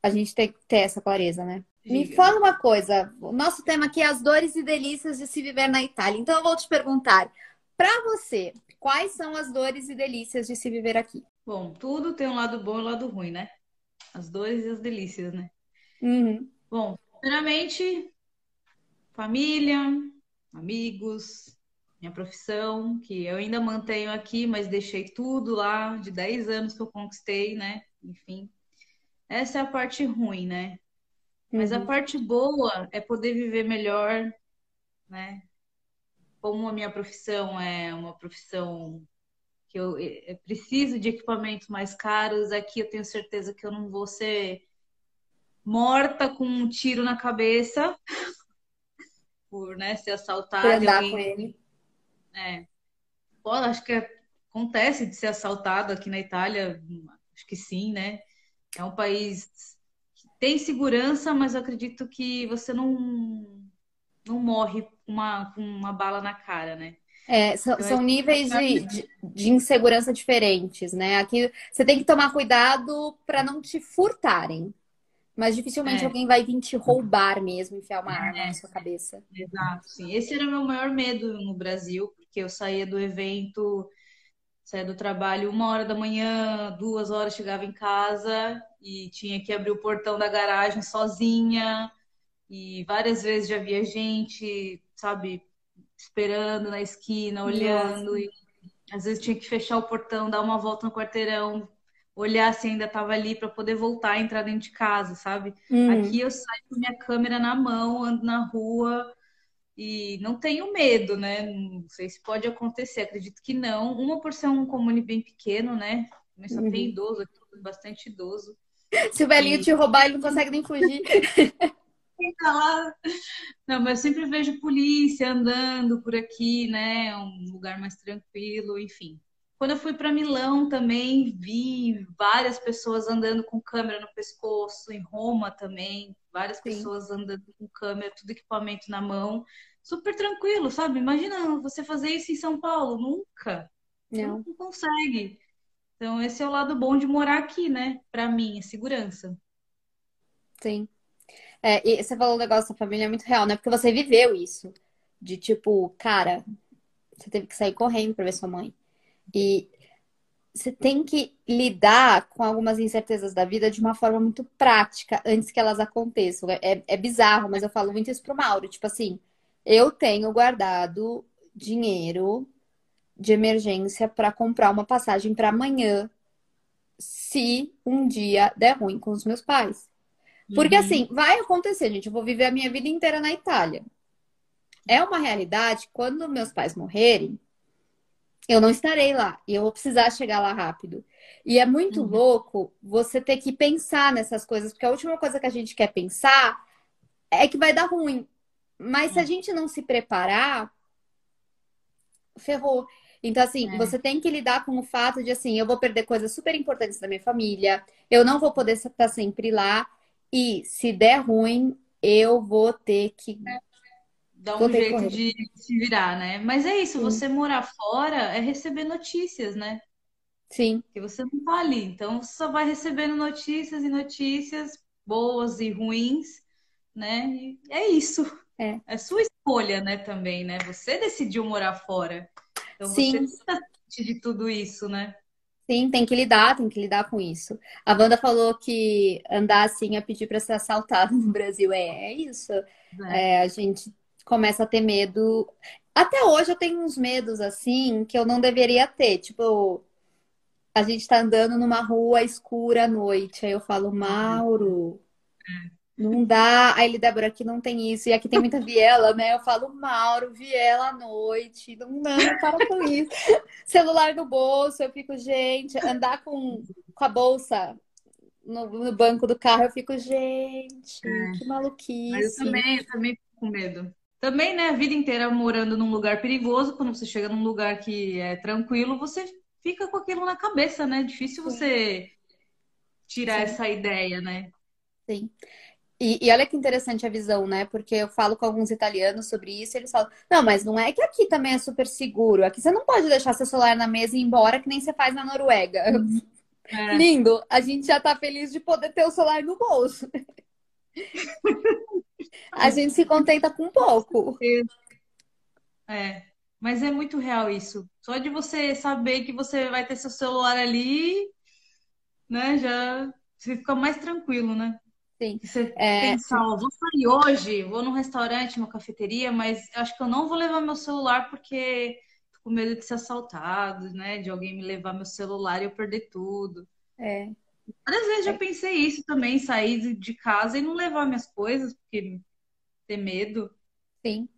[0.00, 1.64] a gente tem que ter essa clareza, né?
[1.84, 5.42] Me fala uma coisa, o nosso tema aqui é as dores e delícias de se
[5.42, 6.20] viver na Itália.
[6.20, 7.28] Então eu vou te perguntar,
[7.76, 11.24] para você, quais são as dores e delícias de se viver aqui?
[11.44, 13.50] Bom, tudo tem um lado bom e um lado ruim, né?
[14.14, 15.50] As dores e as delícias, né?
[16.00, 16.48] Uhum.
[16.70, 18.11] Bom, primeiramente,
[19.12, 19.78] família,
[20.52, 21.56] amigos,
[22.00, 26.82] minha profissão, que eu ainda mantenho aqui, mas deixei tudo lá de 10 anos que
[26.82, 27.82] eu conquistei, né?
[28.02, 28.50] Enfim.
[29.28, 30.78] Essa é a parte ruim, né?
[31.50, 31.82] Mas uhum.
[31.82, 34.32] a parte boa é poder viver melhor,
[35.08, 35.42] né?
[36.40, 39.06] Como a minha profissão é uma profissão
[39.68, 39.96] que eu
[40.44, 44.62] preciso de equipamentos mais caros, aqui eu tenho certeza que eu não vou ser
[45.64, 47.96] morta com um tiro na cabeça
[49.52, 50.76] por né, ser assaltada.
[50.76, 51.10] Andar alguém...
[51.10, 51.56] com ele.
[52.34, 52.64] É.
[53.42, 54.08] Pô, acho que
[54.48, 56.82] acontece de ser assaltado aqui na Itália,
[57.34, 58.20] acho que sim, né?
[58.78, 59.76] É um país
[60.14, 63.70] que tem segurança, mas eu acredito que você não,
[64.26, 66.96] não morre com uma, com uma bala na cara, né?
[67.28, 71.18] É, são, então, são níveis de, de, de, insegurança diferentes, né?
[71.18, 74.72] Aqui você tem que tomar cuidado para não te furtarem.
[75.36, 76.06] Mas dificilmente é.
[76.06, 78.18] alguém vai vir te roubar mesmo, enfiar uma é.
[78.18, 79.22] arma na sua cabeça.
[79.34, 80.12] Exato, sim.
[80.12, 83.88] Esse era o meu maior medo no Brasil, porque eu saía do evento,
[84.62, 89.52] saía do trabalho uma hora da manhã, duas horas chegava em casa e tinha que
[89.52, 91.90] abrir o portão da garagem sozinha.
[92.50, 95.42] E várias vezes já via gente, sabe,
[95.96, 98.12] esperando na esquina, olhando.
[98.12, 98.18] Nossa.
[98.18, 98.30] E
[98.92, 101.66] às vezes tinha que fechar o portão, dar uma volta no quarteirão,
[102.14, 105.54] olhar se ainda estava ali para poder voltar, entrar dentro de casa, sabe?
[105.70, 106.00] Uhum.
[106.00, 109.12] Aqui eu saio com minha câmera na mão, ando na rua
[109.76, 111.46] e não tenho medo, né?
[111.46, 113.92] Não sei se pode acontecer, acredito que não.
[113.98, 116.08] Uma por ser um comune bem pequeno, né?
[116.36, 116.70] Mas só uhum.
[116.70, 118.56] tem idoso aqui, bastante idoso.
[119.12, 119.62] Se o velhinho e...
[119.62, 121.02] te roubar, ele não consegue nem fugir.
[122.38, 122.94] Tá
[123.66, 127.16] não, mas eu sempre vejo polícia andando por aqui, né?
[127.16, 129.20] Um lugar mais tranquilo, enfim.
[129.62, 135.00] Quando eu fui para Milão também vi várias pessoas andando com câmera no pescoço, em
[135.00, 136.64] Roma também, várias Sim.
[136.64, 139.44] pessoas andando com câmera, tudo equipamento na mão,
[139.80, 140.98] super tranquilo, sabe?
[140.98, 143.70] Imagina você fazer isso em São Paulo, nunca.
[144.10, 145.38] Não, não consegue.
[145.94, 148.00] Então esse é o lado bom de morar aqui, né?
[148.10, 149.38] Para mim, é segurança.
[150.60, 150.88] Sim.
[151.62, 153.54] É, e você falou o negócio da família é muito real, né?
[153.54, 154.74] Porque você viveu isso.
[155.20, 156.44] De tipo, cara,
[157.16, 158.74] você teve que sair correndo para ver sua mãe.
[159.34, 159.68] E
[160.54, 165.50] você tem que lidar com algumas incertezas da vida de uma forma muito prática antes
[165.50, 166.50] que elas aconteçam.
[166.50, 168.68] É, é bizarro, mas eu falo muito isso pro Mauro.
[168.68, 169.18] Tipo assim,
[169.64, 172.46] eu tenho guardado dinheiro
[173.16, 176.10] de emergência para comprar uma passagem para amanhã,
[176.98, 179.88] se um dia der ruim com os meus pais.
[180.54, 180.80] Porque uhum.
[180.80, 182.06] assim, vai acontecer, gente.
[182.06, 183.82] Eu vou viver a minha vida inteira na Itália.
[184.86, 187.38] É uma realidade, quando meus pais morrerem,
[188.48, 191.04] eu não estarei lá e eu vou precisar chegar lá rápido.
[191.44, 192.06] E é muito uhum.
[192.06, 195.92] louco você ter que pensar nessas coisas, porque a última coisa que a gente quer
[195.92, 196.64] pensar
[197.30, 198.26] é que vai dar ruim.
[198.78, 200.72] Mas se a gente não se preparar,
[202.36, 202.86] ferrou.
[203.22, 203.78] Então, assim, é.
[203.78, 206.98] você tem que lidar com o fato de, assim, eu vou perder coisas super importantes
[206.98, 209.86] da minha família, eu não vou poder estar sempre lá,
[210.32, 213.71] e se der ruim, eu vou ter que é
[214.42, 216.38] dá um jeito de se virar, né?
[216.38, 217.04] Mas é isso, Sim.
[217.04, 219.80] você morar fora é receber notícias, né?
[220.50, 220.80] Sim.
[220.82, 221.84] Porque você não tá ali.
[221.84, 224.72] Então você só vai recebendo notícias e notícias
[225.06, 226.42] boas e ruins,
[226.94, 227.26] né?
[227.28, 228.26] E é isso.
[228.58, 228.80] É.
[228.86, 230.58] é sua escolha, né, também, né?
[230.66, 232.28] Você decidiu morar fora.
[232.74, 233.12] Então Sim.
[233.12, 233.60] você precisa
[234.12, 235.14] de tudo isso, né?
[235.70, 237.58] Sim, tem que lidar, tem que lidar com isso.
[237.86, 241.72] A Wanda falou que andar assim é pedir para ser assaltado no Brasil.
[241.72, 242.52] É, é isso.
[242.52, 242.66] É.
[243.10, 243.92] É, a gente
[244.24, 245.48] começa a ter medo.
[245.94, 249.18] Até hoje eu tenho uns medos assim que eu não deveria ter.
[249.18, 249.84] Tipo,
[250.74, 253.46] a gente tá andando numa rua escura à noite.
[253.46, 255.00] Aí eu falo, Mauro,
[255.96, 256.74] não dá.
[256.76, 258.08] Aí ele, Débora, aqui não tem isso.
[258.08, 259.34] E aqui tem muita viela, né?
[259.34, 261.76] Eu falo, Mauro, viela à noite.
[261.76, 263.10] Não, não, para com isso.
[263.66, 266.62] Celular no bolso, eu fico, gente, andar com,
[266.94, 267.78] com a bolsa
[268.44, 271.32] no, no banco do carro, eu fico, gente, é.
[271.38, 272.10] que maluquice.
[272.10, 273.94] Mas eu também, eu também fico com medo.
[274.22, 278.20] Também, né, a vida inteira morando num lugar perigoso, quando você chega num lugar que
[278.20, 279.24] é tranquilo, você
[279.60, 281.02] fica com aquilo na cabeça, né?
[281.02, 282.08] Difícil você
[283.08, 283.42] tirar Sim.
[283.42, 284.52] essa ideia, né?
[285.10, 285.28] Sim.
[285.98, 287.64] E, e, olha que interessante a visão, né?
[287.64, 290.92] Porque eu falo com alguns italianos sobre isso e eles falam: não, mas não é
[290.92, 292.44] que aqui também é super seguro.
[292.44, 294.92] Aqui você não pode deixar seu celular na mesa e ir embora, que nem você
[294.92, 295.82] faz na Noruega.
[296.74, 296.96] É.
[296.96, 297.42] Lindo!
[297.50, 300.08] A gente já tá feliz de poder ter o celular no bolso.
[302.52, 304.36] a gente se contenta com pouco.
[305.88, 306.22] É,
[306.60, 307.88] mas é muito real isso.
[308.00, 311.28] Só de você saber que você vai ter seu celular ali,
[312.28, 314.78] né, já você fica mais tranquilo, né?
[315.20, 315.38] Sim.
[315.42, 316.00] Você é...
[316.00, 320.28] pensar, ó, vou sair hoje, vou num restaurante, uma cafeteria, mas acho que eu não
[320.28, 321.98] vou levar meu celular porque
[322.32, 324.18] tô com medo de ser assaltado, né?
[324.18, 326.66] De alguém me levar meu celular e eu perder tudo.
[326.98, 327.30] É.
[327.86, 332.20] Várias vezes já pensei isso também, sair de casa e não levar minhas coisas, porque
[332.86, 333.50] ter medo.
[334.04, 334.28] Sim.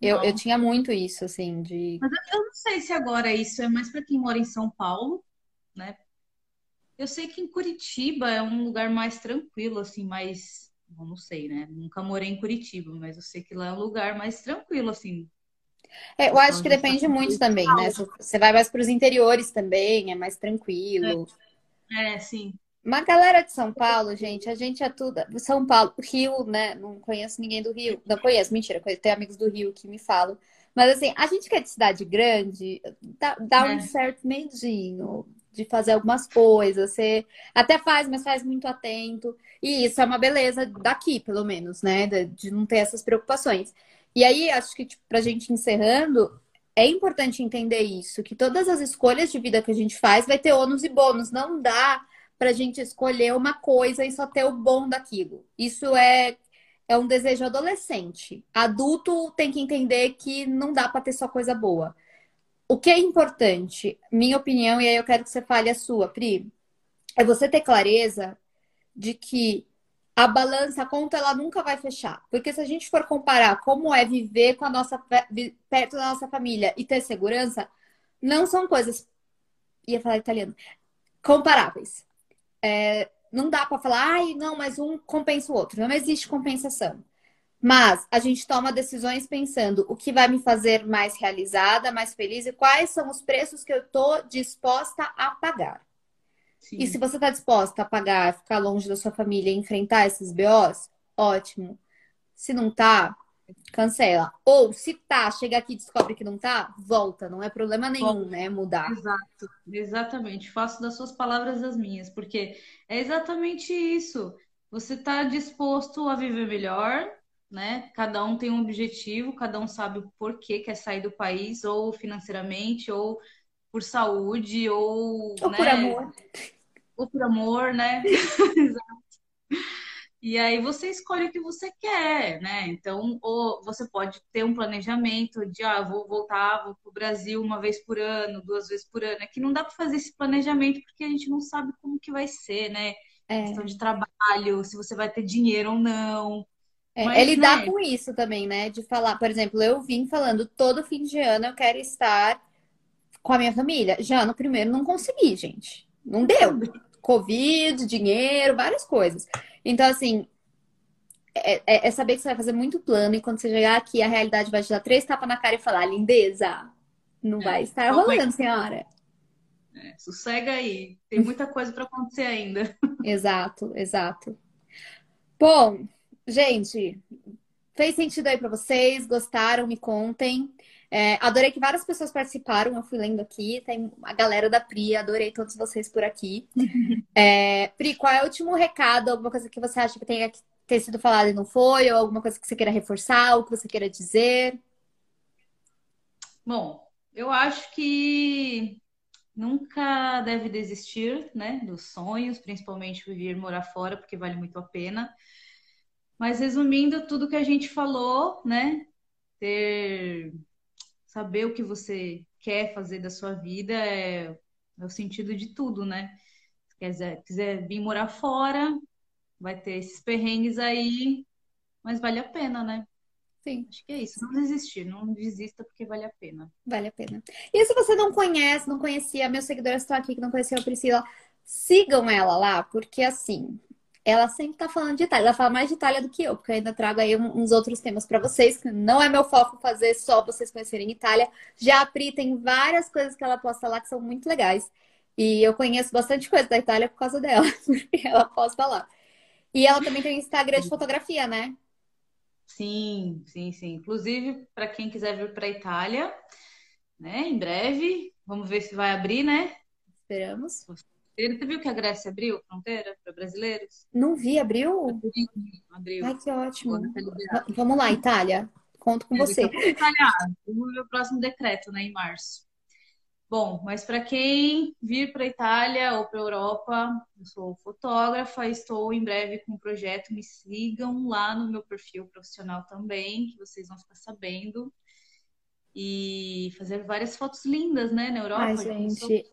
[0.00, 2.00] Eu, eu tinha muito isso, assim, de.
[2.00, 5.24] Mas eu não sei se agora isso é mais para quem mora em São Paulo,
[5.74, 5.96] né?
[6.98, 10.70] Eu sei que em Curitiba é um lugar mais tranquilo, assim, mais.
[10.88, 11.66] Não sei, né?
[11.70, 15.28] Nunca morei em Curitiba, mas eu sei que lá é um lugar mais tranquilo, assim.
[16.18, 17.90] É, eu acho que depende muito também, né?
[18.18, 21.26] Você vai mais para os interiores também, é mais tranquilo.
[21.90, 22.58] É, é sim.
[22.84, 25.20] Uma galera de São Paulo, gente, a gente é tudo.
[25.38, 26.74] São Paulo, Rio, né?
[26.74, 28.00] Não conheço ninguém do Rio.
[28.06, 30.38] Não conheço, mentira, tenho amigos do Rio que me falam.
[30.74, 33.76] Mas assim, a gente que é de cidade grande, dá, dá é.
[33.76, 36.92] um certo medinho de fazer algumas coisas.
[36.92, 39.36] Você até faz, mas faz muito atento.
[39.62, 42.06] E isso é uma beleza daqui, pelo menos, né?
[42.06, 43.74] De, de não ter essas preocupações.
[44.14, 46.40] E aí, acho que, tipo, pra gente encerrando,
[46.74, 50.38] é importante entender isso, que todas as escolhas de vida que a gente faz vai
[50.38, 51.30] ter ônus e bônus.
[51.30, 52.00] Não dá
[52.40, 55.44] para a gente escolher uma coisa e só ter o bom daquilo.
[55.58, 56.38] Isso é,
[56.88, 58.42] é um desejo adolescente.
[58.54, 61.94] Adulto tem que entender que não dá para ter só coisa boa.
[62.66, 66.08] O que é importante, minha opinião, e aí eu quero que você fale a sua,
[66.08, 66.50] Pri,
[67.14, 68.38] é você ter clareza
[68.96, 69.66] de que
[70.16, 72.22] a balança, a conta, ela nunca vai fechar.
[72.30, 74.98] Porque se a gente for comparar como é viver com a nossa
[75.68, 77.68] perto da nossa família e ter segurança,
[78.22, 79.06] não são coisas
[79.86, 80.54] ia falar italiano
[81.22, 82.08] comparáveis
[82.62, 85.80] é, não dá para falar, ai, não, mas um compensa o outro.
[85.80, 87.02] Não existe compensação.
[87.62, 92.46] Mas a gente toma decisões pensando o que vai me fazer mais realizada, mais feliz
[92.46, 95.84] e quais são os preços que eu estou disposta a pagar.
[96.58, 96.78] Sim.
[96.78, 100.32] E se você está disposta a pagar, ficar longe da sua família e enfrentar esses
[100.32, 101.78] BOs, ótimo.
[102.34, 103.14] Se não tá,
[103.72, 104.32] cancela.
[104.44, 107.28] Ou se tá, chega aqui e descobre que não tá, volta.
[107.28, 108.30] Não é problema nenhum, volta.
[108.30, 108.48] né?
[108.48, 108.90] Mudar.
[108.90, 110.50] Exato, exatamente.
[110.50, 112.56] Faço das suas palavras as minhas, porque
[112.88, 114.34] é exatamente isso.
[114.70, 117.10] Você tá disposto a viver melhor,
[117.50, 117.90] né?
[117.94, 121.92] Cada um tem um objetivo, cada um sabe o porquê quer sair do país, ou
[121.92, 123.20] financeiramente, ou
[123.72, 125.56] por saúde, ou, ou né?
[125.56, 126.12] por amor.
[126.96, 128.02] Ou por amor, né?
[128.56, 129.09] Exato.
[130.22, 132.66] E aí você escolhe o que você quer, né?
[132.68, 137.40] Então, ou você pode ter um planejamento de, ah, vou voltar, vou para o Brasil
[137.42, 139.22] uma vez por ano, duas vezes por ano.
[139.22, 142.12] É que não dá para fazer esse planejamento porque a gente não sabe como que
[142.12, 142.94] vai ser, né?
[143.26, 143.44] É.
[143.44, 146.46] Questão de trabalho, se você vai ter dinheiro ou não.
[146.94, 147.66] É, Mas, é lidar né?
[147.66, 148.68] com isso também, né?
[148.68, 152.42] De falar, por exemplo, eu vim falando todo fim de ano eu quero estar
[153.22, 153.96] com a minha família.
[154.00, 155.88] Já no primeiro não consegui, gente.
[156.04, 156.60] Não deu.
[157.00, 159.26] Covid, dinheiro, várias coisas.
[159.64, 160.26] Então, assim,
[161.34, 164.02] é, é, é, saber que você vai fazer muito plano e quando você chegar aqui,
[164.02, 166.68] a realidade vai te dar três tapas na cara e falar, lindeza,
[167.22, 168.84] não é, vai estar rolando, senhora.
[169.74, 172.76] É, sossega aí, tem muita coisa para acontecer ainda.
[173.04, 174.36] Exato, exato.
[175.38, 175.86] Bom,
[176.26, 177.00] gente,
[177.74, 179.06] fez sentido aí para vocês?
[179.06, 179.66] Gostaram?
[179.66, 180.52] Me contem.
[180.90, 184.96] É, adorei que várias pessoas participaram, eu fui lendo aqui, tem a galera da Pri,
[184.96, 186.48] adorei todos vocês por aqui.
[187.12, 189.10] É, Pri, qual é o último recado?
[189.10, 191.90] Alguma coisa que você acha que tenha que ter sido falado e não foi?
[191.90, 194.58] Ou alguma coisa que você queira reforçar, ou que você queira dizer?
[196.46, 198.80] Bom, eu acho que
[199.34, 205.12] nunca deve desistir, né, dos sonhos, principalmente vir morar fora, porque vale muito a pena.
[206.16, 208.86] Mas resumindo tudo que a gente falou, né,
[209.40, 210.32] ter
[211.10, 214.26] saber o que você quer fazer da sua vida é,
[214.78, 216.16] é o sentido de tudo, né?
[216.68, 218.78] Se quiser, quiser vir morar fora,
[219.38, 221.26] vai ter esses perrengues aí,
[221.82, 222.86] mas vale a pena, né?
[223.42, 223.66] Sim.
[223.68, 224.20] Acho que é isso.
[224.24, 226.52] Não desistir, não desista porque vale a pena.
[226.64, 227.20] Vale a pena.
[227.52, 230.64] E se você não conhece, não conhecia, meus seguidores estão aqui que não conheciam a
[230.64, 231.02] Priscila,
[231.42, 233.58] sigam ela lá, porque assim,
[234.04, 235.26] ela sempre tá falando de Itália.
[235.28, 237.80] Ela fala mais de Itália do que eu, porque eu ainda trago aí uns outros
[237.80, 241.30] temas para vocês, que não é meu foco fazer só vocês conhecerem Itália.
[241.56, 244.70] Já a Pri tem várias coisas que ela posta lá que são muito legais.
[245.16, 248.88] E eu conheço bastante coisa da Itália por causa dela, porque ela posta lá.
[249.52, 251.54] E ela também tem um Instagram de fotografia, né?
[252.46, 253.74] Sim, sim, sim.
[253.74, 256.12] Inclusive, para quem quiser vir para Itália,
[256.98, 259.56] né, em breve, vamos ver se vai abrir, né?
[260.02, 260.66] Esperamos.
[261.28, 263.86] Você viu que a Grécia abriu fronteira para brasileiros?
[263.92, 265.00] Não vi, abriu?
[265.70, 266.06] Abriu.
[266.06, 266.80] Ai, que ótimo.
[267.48, 268.48] Vamos lá, Itália.
[268.78, 269.42] Conto com você.
[269.44, 270.12] Itália,
[270.46, 272.48] vamos ver o próximo decreto, né, em março.
[273.28, 278.48] Bom, mas para quem vir para a Itália ou para a Europa, eu sou fotógrafa,
[278.48, 283.38] estou em breve com um projeto, me sigam lá no meu perfil profissional também, que
[283.38, 284.72] vocês vão ficar sabendo.
[285.72, 288.42] E fazer várias fotos lindas, né, na Europa.
[288.42, 289.24] Ai, gente,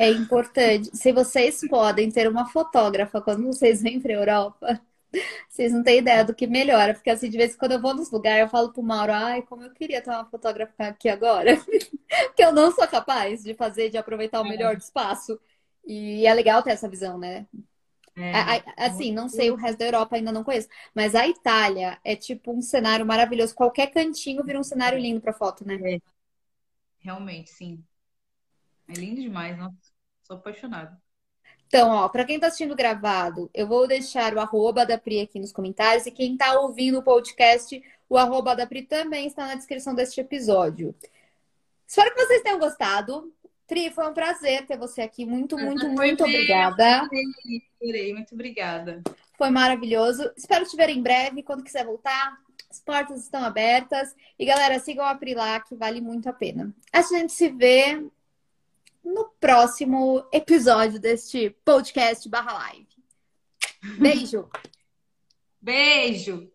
[0.00, 0.96] é importante.
[0.96, 4.80] Se vocês podem ter uma fotógrafa quando vocês vêm para a Europa,
[5.48, 7.94] Vocês não têm ideia do que melhora, porque assim, de vez em quando eu vou
[7.94, 11.56] nos lugares, eu falo pro Mauro, ai, como eu queria ter uma fotógrafa aqui agora.
[12.28, 15.38] porque eu não sou capaz de fazer, de aproveitar o melhor do espaço.
[15.84, 17.46] E é legal ter essa visão, né?
[18.16, 20.68] É, assim, não sei o resto da Europa, ainda não conheço.
[20.94, 23.54] Mas a Itália é tipo um cenário maravilhoso.
[23.54, 25.78] Qualquer cantinho vira um cenário lindo para foto, né?
[25.82, 25.98] É.
[26.98, 27.82] Realmente, sim.
[28.86, 29.89] É lindo demais, nossa.
[30.30, 30.96] Sou apaixonada.
[31.66, 35.40] Então, ó, para quem está assistindo gravado, eu vou deixar o arroba da Pri aqui
[35.40, 36.06] nos comentários.
[36.06, 40.20] E quem está ouvindo o podcast, o arroba da Pri também está na descrição deste
[40.20, 40.94] episódio.
[41.84, 43.34] Espero que vocês tenham gostado.
[43.66, 45.26] Pri, foi um prazer ter você aqui.
[45.26, 47.08] Muito, muito, foi muito bem, obrigada.
[47.82, 49.02] Adorei, muito obrigada.
[49.36, 50.30] Foi maravilhoso.
[50.36, 51.42] Espero te ver em breve.
[51.42, 52.38] Quando quiser voltar,
[52.70, 54.14] as portas estão abertas.
[54.38, 56.72] E galera, sigam a Pri lá, que vale muito a pena.
[56.92, 58.08] A gente se vê
[59.04, 62.88] no próximo episódio deste podcast barra live.
[63.98, 64.48] Beijo!
[65.60, 66.50] Beijo!